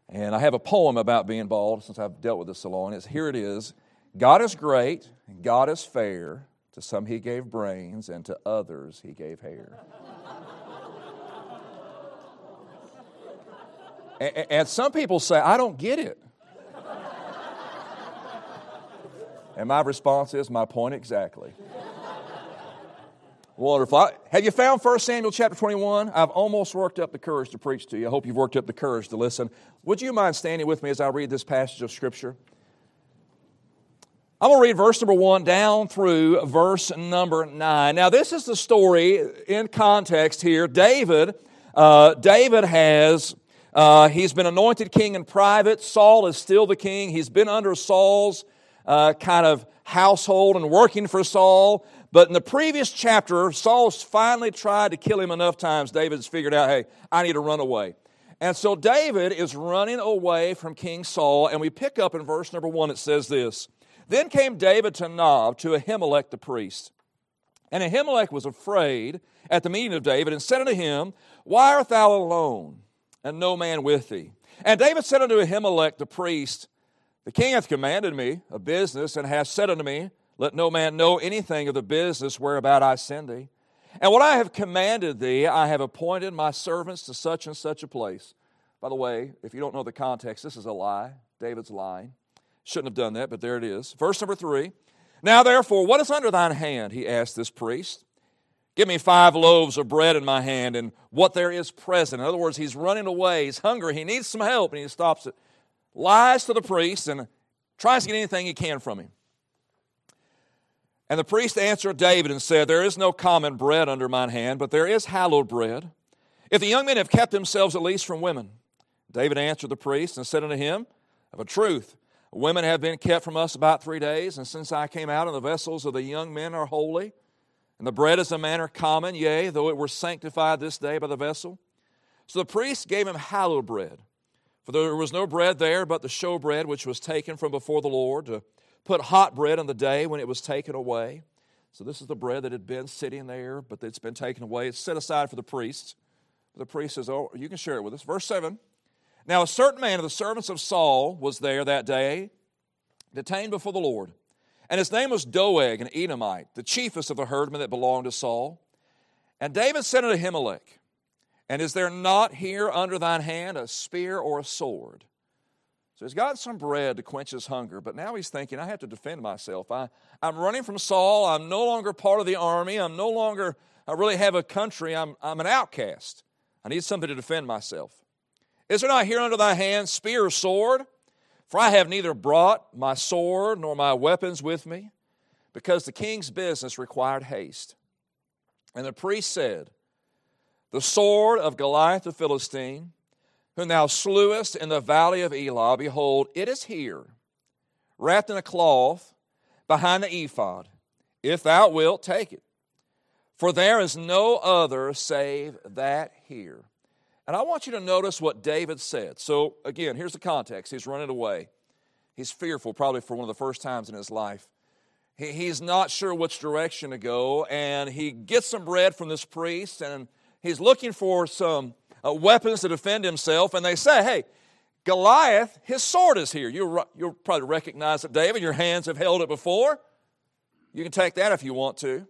And 0.10 0.36
I 0.36 0.40
have 0.40 0.54
a 0.54 0.60
poem 0.60 0.98
about 0.98 1.26
being 1.26 1.48
bald 1.48 1.84
since 1.84 1.98
I've 1.98 2.20
dealt 2.20 2.40
with 2.40 2.48
this 2.48 2.60
so 2.60 2.70
long. 2.70 2.94
It's 2.94 3.08
here 3.08 3.30
it 3.30 3.36
is. 3.36 3.74
God 4.18 4.42
is 4.42 4.54
great, 4.54 5.10
and 5.28 5.42
God 5.42 5.70
is 5.70 5.84
fair, 5.84 6.48
To 6.74 6.82
some 6.82 7.06
he 7.06 7.20
gave 7.20 7.46
brains, 7.46 8.10
and 8.10 8.26
to 8.26 8.38
others 8.46 9.00
he 9.04 9.14
gave 9.14 9.40
hair. 9.42 9.80
and, 14.20 14.46
and 14.50 14.68
some 14.68 14.92
people 14.92 15.20
say, 15.20 15.40
I 15.40 15.56
don't 15.58 15.78
get 15.78 15.98
it. 15.98 16.20
And 19.56 19.68
my 19.68 19.82
response 19.82 20.34
is, 20.34 20.50
my 20.50 20.66
point 20.66 20.96
exactly. 20.96 21.54
Wonderful. 23.56 24.10
Have 24.32 24.44
you 24.44 24.50
found 24.50 24.82
1 24.82 25.00
Samuel 25.00 25.32
chapter 25.32 25.56
21? 25.56 26.10
I've 26.10 26.32
almost 26.32 26.74
worked 26.74 26.98
up 26.98 27.12
the 27.12 27.20
courage 27.20 27.52
to 27.52 27.60
preach 27.60 27.86
to 27.88 27.98
you. 28.00 28.08
I 28.08 28.10
hope 28.10 28.26
you've 28.26 28.36
worked 28.36 28.56
up 28.56 28.66
the 28.66 28.74
courage 28.74 29.10
to 29.10 29.16
listen. 29.16 29.52
Would 29.84 30.02
you 30.02 30.12
mind 30.12 30.36
standing 30.36 30.66
with 30.66 30.82
me 30.82 30.90
as 30.90 31.00
I 31.00 31.10
read 31.10 31.30
this 31.30 31.44
passage 31.44 31.84
of 31.84 31.92
Scripture? 31.92 32.36
I'm 34.42 34.50
going 34.50 34.60
to 34.60 34.68
read 34.68 34.76
verse 34.76 35.00
number 35.00 35.14
1 35.14 35.44
down 35.44 35.88
through 35.88 36.46
verse 36.48 36.92
number 36.98 37.46
9. 37.46 37.96
Now, 37.96 38.10
this 38.10 38.34
is 38.34 38.44
the 38.44 38.56
story 38.56 39.22
in 39.48 39.68
context 39.68 40.42
here. 40.42 40.68
David, 40.68 41.36
uh, 41.76 42.16
David 42.16 42.66
has, 42.66 43.36
uh, 43.72 44.10
he's 44.10 44.34
been 44.34 44.48
anointed 44.48 44.92
king 44.92 45.14
in 45.14 45.26
private. 45.26 45.80
Saul 45.80 46.26
is 46.26 46.38
still 46.38 46.66
the 46.66 46.76
king. 46.76 47.12
He's 47.12 47.30
been 47.30 47.48
under 47.48 47.76
Saul's 47.76 48.46
uh, 48.86 49.14
kind 49.14 49.46
of 49.46 49.66
household 49.84 50.56
and 50.56 50.70
working 50.70 51.08
for 51.08 51.24
Saul. 51.24 51.86
But 52.12 52.28
in 52.28 52.34
the 52.34 52.42
previous 52.42 52.92
chapter, 52.92 53.52
Saul's 53.52 54.02
finally 54.02 54.52
tried 54.52 54.92
to 54.92 54.98
kill 54.98 55.20
him 55.20 55.32
enough 55.32 55.58
times. 55.58 55.92
David's 55.92 56.28
figured 56.28 56.54
out, 56.54 56.70
hey, 56.70 56.86
I 57.12 57.24
need 57.24 57.34
to 57.34 57.40
run 57.40 57.60
away. 57.60 57.96
And 58.40 58.58
so 58.58 58.76
David 58.76 59.32
is 59.32 59.56
running 59.56 60.00
away 60.00 60.54
from 60.54 60.76
King 60.76 61.04
Saul, 61.04 61.48
and 61.48 61.62
we 61.62 61.70
pick 61.70 61.98
up 61.98 62.14
in 62.14 62.26
verse 62.26 62.52
number 62.52 62.68
one, 62.68 62.90
it 62.92 62.98
says 62.98 63.30
this 63.30 63.70
Then 64.10 64.28
came 64.30 64.58
David 64.58 64.96
to 64.96 65.08
Nob 65.08 65.58
to 65.60 65.70
Ahimelech 65.70 66.30
the 66.30 66.38
priest. 66.38 66.92
And 67.72 67.82
Ahimelech 67.82 68.32
was 68.32 68.46
afraid 68.46 69.22
at 69.50 69.64
the 69.64 69.70
meeting 69.70 69.94
of 69.94 70.04
David 70.04 70.34
and 70.34 70.42
said 70.42 70.60
unto 70.60 70.74
him, 70.74 71.14
Why 71.46 71.74
art 71.74 71.90
thou 71.90 72.14
alone, 72.14 72.80
and 73.24 73.40
no 73.40 73.56
man 73.56 73.82
with 73.82 74.10
thee? 74.10 74.32
And 74.64 74.80
David 74.80 75.06
said 75.06 75.22
unto 75.22 75.36
Ahimelech 75.38 75.98
the 75.98 76.06
priest, 76.06 76.68
The 77.26 77.32
king 77.32 77.54
hath 77.54 77.68
commanded 77.68 78.16
me 78.16 78.42
a 78.52 78.60
business, 78.60 79.16
and 79.16 79.26
hath 79.26 79.48
said 79.48 79.70
unto 79.70 79.84
me, 79.84 80.12
let 80.38 80.54
no 80.54 80.72
man 80.72 80.98
know 80.98 81.18
anything 81.18 81.68
of 81.68 81.74
the 81.74 81.84
business 81.84 82.40
whereabout 82.40 82.84
I 82.84 82.96
send 82.96 83.30
thee. 83.30 83.50
And 84.02 84.12
what 84.12 84.22
I 84.22 84.38
have 84.38 84.52
commanded 84.52 85.20
thee, 85.20 85.46
I 85.46 85.68
have 85.68 85.82
appointed 85.82 86.34
my 86.34 86.52
servants 86.52 87.04
to 87.04 87.14
such 87.14 87.46
and 87.46 87.56
such 87.56 87.84
a 87.84 87.88
place. 87.88 88.34
By 88.82 88.90
the 88.90 88.96
way, 88.96 89.34
if 89.44 89.54
you 89.54 89.60
don't 89.60 89.74
know 89.74 89.84
the 89.84 89.92
context, 89.92 90.44
this 90.44 90.58
is 90.58 90.66
a 90.66 90.72
lie. 90.72 91.12
David's 91.40 91.70
lying. 91.70 92.14
Shouldn't 92.64 92.88
have 92.88 92.96
done 92.96 93.14
that, 93.14 93.30
but 93.30 93.42
there 93.42 93.58
it 93.58 93.64
is. 93.64 93.94
Verse 93.94 94.20
number 94.20 94.36
three. 94.36 94.72
Now, 95.22 95.44
therefore, 95.44 95.86
what 95.86 96.02
is 96.02 96.12
under 96.12 96.32
thine 96.32 96.52
hand? 96.52 96.92
He 96.92 97.08
asked 97.08 97.36
this 97.36 97.50
priest. 97.50 98.04
Give 98.76 98.88
me 98.88 98.98
five 98.98 99.36
loaves 99.36 99.78
of 99.78 99.88
bread 99.88 100.16
in 100.16 100.26
my 100.26 100.42
hand 100.42 100.76
and 100.76 100.92
what 101.12 101.34
there 101.34 101.52
is 101.52 101.70
present. 101.70 102.22
In 102.22 102.28
other 102.28 102.38
words, 102.38 102.58
he's 102.58 102.76
running 102.76 103.06
away. 103.06 103.46
He's 103.46 103.60
hungry. 103.60 103.94
He 103.94 104.04
needs 104.04 104.28
some 104.28 104.42
help, 104.42 104.74
and 104.74 104.82
he 104.82 104.88
stops 104.88 105.28
it. 105.28 105.36
Lies 105.96 106.46
to 106.46 106.54
the 106.54 106.62
priest 106.62 107.08
and 107.08 107.28
tries 107.78 108.04
to 108.04 108.10
get 108.10 108.16
anything 108.16 108.46
he 108.46 108.54
can 108.54 108.80
from 108.80 109.00
him. 109.00 109.10
And 111.10 111.20
the 111.20 111.24
priest 111.24 111.58
answered 111.58 111.98
David 111.98 112.32
and 112.32 112.42
said, 112.42 112.68
There 112.68 112.84
is 112.84 112.98
no 112.98 113.12
common 113.12 113.56
bread 113.56 113.90
under 113.90 114.10
mine 114.10 114.30
hand, 114.30 114.58
but 114.58 114.72
there 114.72 114.88
is 114.88 115.06
hallowed 115.06 115.48
bread. 115.48 115.92
If 116.50 116.62
the 116.62 116.68
young 116.68 116.86
men 116.86 116.98
have 116.98 117.10
kept 117.10 117.32
themselves 117.32 117.76
at 117.76 117.82
least 117.82 118.06
from 118.06 118.22
women. 118.22 118.50
David 119.12 119.38
answered 119.38 119.70
the 119.70 119.78
priest 119.78 120.18
and 120.18 120.26
said 120.26 120.44
unto 120.44 120.56
him, 120.56 120.88
Of 121.32 121.40
a 121.40 121.46
truth, 121.46 121.96
women 122.32 122.64
have 122.64 122.82
been 122.82 122.98
kept 122.98 123.24
from 123.24 123.38
us 123.38 123.54
about 123.54 123.84
three 123.84 124.00
days, 124.00 124.38
and 124.38 124.48
since 124.48 124.72
I 124.72 124.88
came 124.88 125.10
out, 125.10 125.28
and 125.28 125.36
the 125.36 125.40
vessels 125.40 125.86
of 125.86 125.94
the 125.94 126.02
young 126.02 126.34
men 126.34 126.56
are 126.56 126.66
holy, 126.66 127.14
and 127.78 127.86
the 127.86 127.92
bread 127.92 128.18
is 128.18 128.32
a 128.32 128.38
manner 128.38 128.68
common, 128.68 129.14
yea, 129.14 129.50
though 129.50 129.70
it 129.70 129.78
were 129.78 129.88
sanctified 129.88 130.60
this 130.60 130.78
day 130.78 130.98
by 130.98 131.08
the 131.08 131.16
vessel. 131.16 131.60
So 132.26 132.40
the 132.40 132.46
priest 132.46 132.88
gave 132.88 133.08
him 133.08 133.16
hallowed 133.16 133.68
bread, 133.68 134.00
for 134.64 134.72
there 134.72 134.96
was 134.96 135.14
no 135.14 135.28
bread 135.28 135.60
there 135.60 135.86
but 135.86 136.02
the 136.02 136.08
showbread 136.08 136.66
which 136.66 136.86
was 136.86 137.00
taken 137.00 137.38
from 137.38 137.52
before 137.52 137.82
the 137.82 137.90
Lord 137.90 138.26
to 138.28 138.44
put 138.84 139.02
hot 139.02 139.36
bread 139.36 139.60
on 139.60 139.68
the 139.68 139.74
day 139.74 140.06
when 140.06 140.20
it 140.20 140.28
was 140.28 140.42
taken 140.42 140.76
away. 140.76 141.24
So 141.72 141.84
this 141.84 142.02
is 142.02 142.08
the 142.08 142.16
bread 142.16 142.44
that 142.44 142.52
had 142.52 142.68
been 142.68 142.88
sitting 142.88 143.28
there, 143.28 143.62
but 143.62 143.84
it's 143.84 144.00
been 144.00 144.14
taken 144.14 144.44
away. 144.44 144.68
It's 144.68 144.80
set 144.80 144.96
aside 144.96 145.30
for 145.30 145.36
the 145.36 145.44
priests. 145.44 145.96
The 146.56 146.66
priest 146.66 146.96
says, 146.96 147.10
Oh, 147.10 147.32
you 147.34 147.50
can 147.50 147.58
share 147.58 147.78
it 147.78 147.84
with 147.84 147.94
us. 147.94 148.04
Verse 148.04 148.26
7. 148.26 148.60
Now 149.26 149.42
a 149.42 149.48
certain 149.48 149.82
man 149.82 150.00
of 150.00 150.04
the 150.04 150.10
servants 150.10 150.50
of 150.50 150.60
Saul 150.60 151.16
was 151.16 151.40
there 151.40 151.66
that 151.66 151.86
day, 151.86 152.30
detained 153.14 153.52
before 153.52 153.74
the 153.74 153.80
Lord. 153.80 154.12
And 154.70 154.80
his 154.80 154.92
name 154.92 155.10
was 155.10 155.26
Doeg, 155.26 155.82
an 155.82 155.90
Edomite, 155.94 156.48
the 156.56 156.64
chiefest 156.64 157.10
of 157.10 157.18
the 157.18 157.26
herdmen 157.26 157.62
that 157.62 157.70
belonged 157.70 158.06
to 158.06 158.12
Saul. 158.12 158.62
And 159.40 159.54
David 159.54 159.84
said 159.84 160.04
unto 160.04 160.22
Ahimelech, 160.22 160.80
And 161.54 161.62
is 161.62 161.74
there 161.74 161.92
not 161.92 162.34
here 162.34 162.68
under 162.68 162.98
thine 162.98 163.22
hand 163.22 163.58
a 163.58 163.68
spear 163.68 164.18
or 164.18 164.40
a 164.40 164.44
sword? 164.44 165.06
So 165.94 166.04
he's 166.04 166.16
got 166.16 166.40
some 166.40 166.58
bread 166.58 166.98
to 166.98 167.04
quench 167.04 167.30
his 167.30 167.46
hunger, 167.46 167.80
but 167.80 167.96
now 167.96 168.16
he's 168.16 168.30
thinking, 168.30 168.58
I 168.58 168.66
have 168.66 168.80
to 168.80 168.88
defend 168.88 169.22
myself. 169.22 169.70
I, 169.70 169.90
I'm 170.20 170.36
running 170.36 170.64
from 170.64 170.80
Saul. 170.80 171.28
I'm 171.28 171.50
no 171.50 171.64
longer 171.64 171.94
part 171.94 172.20
of 172.20 172.26
the 172.26 172.38
army. 172.38 172.78
I'm 172.78 172.98
no 172.98 173.08
longer, 173.08 173.56
I 173.88 173.92
really 173.92 174.18
have 174.18 174.34
a 174.34 174.42
country. 174.42 174.96
I'm, 174.96 175.16
I'm 175.22 175.40
an 175.40 175.46
outcast. 175.46 176.24
I 176.66 176.70
need 176.70 176.84
something 176.84 177.08
to 177.08 177.14
defend 177.14 177.46
myself. 177.46 177.94
Is 178.68 178.82
there 178.82 178.90
not 178.90 179.06
here 179.06 179.20
under 179.20 179.38
thy 179.38 179.54
hand 179.54 179.90
spear 179.90 180.26
or 180.26 180.32
sword? 180.32 180.82
For 181.50 181.60
I 181.60 181.70
have 181.70 181.88
neither 181.88 182.16
brought 182.16 182.76
my 182.76 182.96
sword 182.96 183.60
nor 183.60 183.76
my 183.76 183.94
weapons 183.94 184.42
with 184.42 184.66
me, 184.66 184.90
because 185.54 185.86
the 185.86 185.92
king's 185.92 186.32
business 186.32 186.80
required 186.80 187.22
haste. 187.22 187.76
And 188.74 188.88
the 188.88 188.92
priest 188.92 189.32
said, 189.32 189.70
The 190.74 190.82
sword 190.82 191.38
of 191.38 191.56
Goliath 191.56 192.04
the 192.04 192.12
Philistine, 192.12 192.94
whom 193.56 193.68
thou 193.68 193.86
slewest 193.86 194.56
in 194.56 194.70
the 194.70 194.82
valley 194.82 195.22
of 195.22 195.32
Elah, 195.32 195.78
behold, 195.78 196.30
it 196.34 196.50
is 196.50 196.64
here, 196.64 197.06
wrapped 198.00 198.32
in 198.32 198.38
a 198.38 198.42
cloth 198.42 199.14
behind 199.68 200.02
the 200.04 200.12
ephod. 200.12 200.68
If 201.22 201.44
thou 201.44 201.70
wilt, 201.70 202.02
take 202.02 202.34
it. 202.34 202.42
For 203.38 203.54
there 203.54 203.80
is 203.80 203.96
no 203.96 204.38
other 204.38 204.96
save 204.96 205.60
that 205.64 206.12
here. 206.26 206.64
And 207.28 207.36
I 207.36 207.44
want 207.44 207.68
you 207.68 207.74
to 207.74 207.80
notice 207.80 208.20
what 208.20 208.42
David 208.42 208.80
said. 208.80 209.20
So, 209.20 209.58
again, 209.64 209.96
here's 209.96 210.14
the 210.14 210.20
context. 210.20 210.72
He's 210.72 210.88
running 210.88 211.10
away. 211.10 211.50
He's 212.16 212.32
fearful, 212.32 212.74
probably 212.74 213.02
for 213.02 213.16
one 213.16 213.24
of 213.24 213.28
the 213.28 213.38
first 213.38 213.62
times 213.62 213.90
in 213.90 213.96
his 213.96 214.10
life. 214.10 214.48
He, 215.18 215.34
he's 215.34 215.62
not 215.62 215.92
sure 215.92 216.16
which 216.16 216.40
direction 216.40 216.90
to 216.90 216.98
go, 216.98 217.46
and 217.46 217.92
he 217.92 218.10
gets 218.10 218.48
some 218.48 218.66
bread 218.66 218.96
from 218.96 219.08
this 219.08 219.24
priest, 219.24 219.82
and 219.82 220.08
he's 220.44 220.60
looking 220.60 220.92
for 220.92 221.26
some 221.26 221.74
uh, 222.06 222.14
weapons 222.14 222.62
to 222.62 222.68
defend 222.68 223.06
himself, 223.06 223.56
and 223.56 223.66
they 223.66 223.76
say, 223.76 224.04
hey, 224.04 224.24
Goliath, 224.84 225.58
his 225.64 225.82
sword 225.82 226.18
is 226.18 226.32
here. 226.32 226.50
You'll, 226.50 226.86
you'll 226.96 227.14
probably 227.14 227.48
recognize 227.48 228.04
it, 228.04 228.12
David. 228.12 228.42
Your 228.42 228.54
hands 228.54 228.86
have 228.86 228.98
held 228.98 229.22
it 229.22 229.30
before. 229.30 229.80
You 230.74 230.84
can 230.84 230.92
take 230.92 231.14
that 231.16 231.32
if 231.32 231.42
you 231.42 231.54
want 231.54 231.78
to. 231.78 232.06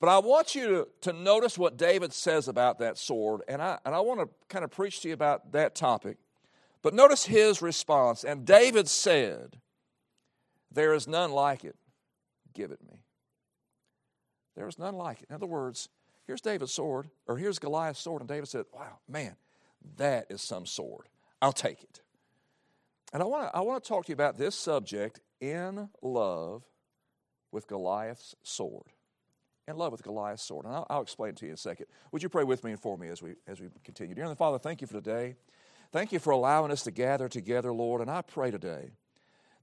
But 0.00 0.08
I 0.08 0.18
want 0.18 0.54
you 0.54 0.66
to, 0.68 0.88
to 1.02 1.12
notice 1.12 1.58
what 1.58 1.76
David 1.76 2.14
says 2.14 2.48
about 2.48 2.78
that 2.78 2.96
sword, 2.96 3.42
and 3.46 3.60
I, 3.60 3.78
and 3.84 3.94
I 3.94 4.00
want 4.00 4.20
to 4.20 4.28
kind 4.48 4.64
of 4.64 4.70
preach 4.70 5.02
to 5.02 5.08
you 5.08 5.14
about 5.14 5.52
that 5.52 5.74
topic. 5.74 6.16
But 6.82 6.94
notice 6.94 7.26
his 7.26 7.60
response. 7.60 8.24
And 8.24 8.46
David 8.46 8.88
said, 8.88 9.58
There 10.72 10.94
is 10.94 11.06
none 11.06 11.32
like 11.32 11.64
it. 11.64 11.76
Give 12.54 12.70
it 12.70 12.80
me. 12.82 13.02
There 14.56 14.66
is 14.66 14.78
none 14.78 14.94
like 14.94 15.20
it. 15.20 15.26
In 15.28 15.34
other 15.34 15.46
words, 15.46 15.90
Here's 16.30 16.40
David's 16.40 16.72
sword, 16.72 17.10
or 17.26 17.36
here's 17.36 17.58
Goliath's 17.58 17.98
sword. 17.98 18.22
And 18.22 18.28
David 18.28 18.46
said, 18.46 18.64
Wow, 18.72 18.98
man, 19.08 19.34
that 19.96 20.26
is 20.30 20.40
some 20.40 20.64
sword. 20.64 21.08
I'll 21.42 21.52
take 21.52 21.82
it. 21.82 22.02
And 23.12 23.20
I 23.20 23.26
want 23.26 23.50
to 23.50 23.56
I 23.56 23.62
want 23.62 23.82
to 23.82 23.88
talk 23.88 24.04
to 24.04 24.10
you 24.10 24.14
about 24.14 24.38
this 24.38 24.54
subject 24.54 25.18
in 25.40 25.88
love 26.00 26.62
with 27.50 27.66
Goliath's 27.66 28.36
sword. 28.44 28.84
In 29.66 29.76
love 29.76 29.90
with 29.90 30.04
Goliath's 30.04 30.44
sword. 30.44 30.66
And 30.66 30.74
I'll, 30.74 30.86
I'll 30.88 31.02
explain 31.02 31.34
to 31.34 31.46
you 31.46 31.50
in 31.50 31.54
a 31.54 31.56
second. 31.56 31.86
Would 32.12 32.22
you 32.22 32.28
pray 32.28 32.44
with 32.44 32.62
me 32.62 32.70
and 32.70 32.80
for 32.80 32.96
me 32.96 33.08
as 33.08 33.20
we 33.20 33.34
as 33.48 33.60
we 33.60 33.66
continue? 33.82 34.14
Dear 34.14 34.32
Father, 34.36 34.60
thank 34.60 34.80
you 34.80 34.86
for 34.86 34.94
today. 34.94 35.34
Thank 35.90 36.12
you 36.12 36.20
for 36.20 36.30
allowing 36.30 36.70
us 36.70 36.84
to 36.84 36.92
gather 36.92 37.28
together, 37.28 37.72
Lord. 37.72 38.02
And 38.02 38.08
I 38.08 38.22
pray 38.22 38.52
today 38.52 38.90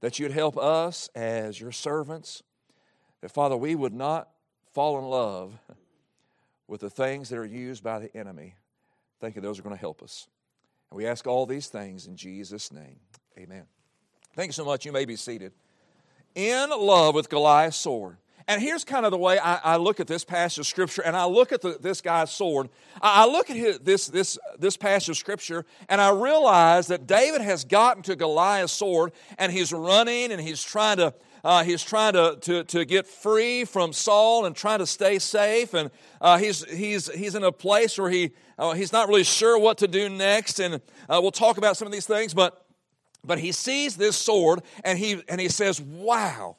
that 0.00 0.18
you'd 0.18 0.32
help 0.32 0.58
us 0.58 1.08
as 1.14 1.58
your 1.58 1.72
servants, 1.72 2.42
that 3.22 3.30
Father, 3.30 3.56
we 3.56 3.74
would 3.74 3.94
not 3.94 4.28
fall 4.74 4.98
in 4.98 5.06
love 5.06 5.58
with 6.68 6.82
the 6.82 6.90
things 6.90 7.30
that 7.30 7.38
are 7.38 7.44
used 7.44 7.82
by 7.82 7.98
the 7.98 8.16
enemy, 8.16 8.54
thinking 9.20 9.42
those 9.42 9.58
are 9.58 9.62
going 9.62 9.74
to 9.74 9.80
help 9.80 10.02
us. 10.02 10.28
And 10.90 10.96
we 10.96 11.06
ask 11.06 11.26
all 11.26 11.46
these 11.46 11.66
things 11.68 12.06
in 12.06 12.16
Jesus' 12.16 12.70
name. 12.70 13.00
Amen. 13.38 13.64
Thank 14.36 14.50
you 14.50 14.52
so 14.52 14.64
much. 14.64 14.86
You 14.86 14.92
may 14.92 15.04
be 15.04 15.16
seated. 15.16 15.52
In 16.34 16.70
love 16.70 17.14
with 17.14 17.28
Goliath's 17.28 17.76
sword. 17.76 18.18
And 18.48 18.60
here's 18.60 18.82
kind 18.82 19.04
of 19.04 19.12
the 19.12 19.18
way 19.18 19.38
I, 19.38 19.56
I 19.56 19.76
look 19.76 20.00
at 20.00 20.08
this 20.08 20.24
passage 20.24 20.58
of 20.58 20.66
Scripture, 20.66 21.02
and 21.02 21.14
I 21.14 21.26
look 21.26 21.52
at 21.52 21.60
the, 21.60 21.76
this 21.80 22.00
guy's 22.00 22.32
sword. 22.32 22.70
I, 23.00 23.22
I 23.22 23.26
look 23.26 23.50
at 23.50 23.56
his, 23.56 23.78
this, 23.78 24.08
this, 24.08 24.38
this 24.58 24.76
passage 24.76 25.10
of 25.10 25.16
Scripture, 25.18 25.64
and 25.88 26.00
I 26.00 26.10
realize 26.10 26.88
that 26.88 27.06
David 27.06 27.42
has 27.42 27.64
gotten 27.64 28.02
to 28.04 28.16
Goliath's 28.16 28.72
sword, 28.72 29.12
and 29.38 29.52
he's 29.52 29.72
running, 29.72 30.32
and 30.32 30.40
he's 30.40 30.62
trying 30.64 30.96
to 30.96 31.14
Uh, 31.44 31.62
he's 31.62 31.84
trying 31.84 32.14
to, 32.14 32.36
to, 32.40 32.64
to 32.64 32.84
get 32.84 33.06
free 33.06 33.64
from 33.64 33.92
Saul 33.92 34.44
and 34.44 34.56
trying 34.56 34.80
to 34.80 34.86
stay 34.86 35.20
safe. 35.20 35.72
And 35.72 35.90
uh, 36.20 36.36
he's, 36.36 36.64
he's, 36.64 37.08
he's 37.14 37.36
in 37.36 37.44
a 37.44 37.52
place 37.52 37.96
where 37.96 38.10
he, 38.10 38.32
uh, 38.58 38.72
he's 38.74 38.92
not 38.92 39.08
really 39.08 39.24
sure 39.24 39.56
what 39.56 39.78
to 39.78 39.86
do 39.86 40.08
next. 40.08 40.58
And 40.58 40.74
uh, 41.08 41.20
we'll 41.22 41.30
talk 41.30 41.56
about 41.56 41.76
some 41.76 41.86
of 41.86 41.92
these 41.92 42.06
things. 42.06 42.34
But, 42.34 42.66
but 43.22 43.38
he 43.38 43.52
sees 43.52 43.96
this 43.96 44.16
sword 44.16 44.62
and 44.82 44.98
he, 44.98 45.22
and 45.28 45.40
he 45.40 45.48
says, 45.48 45.80
Wow. 45.80 46.56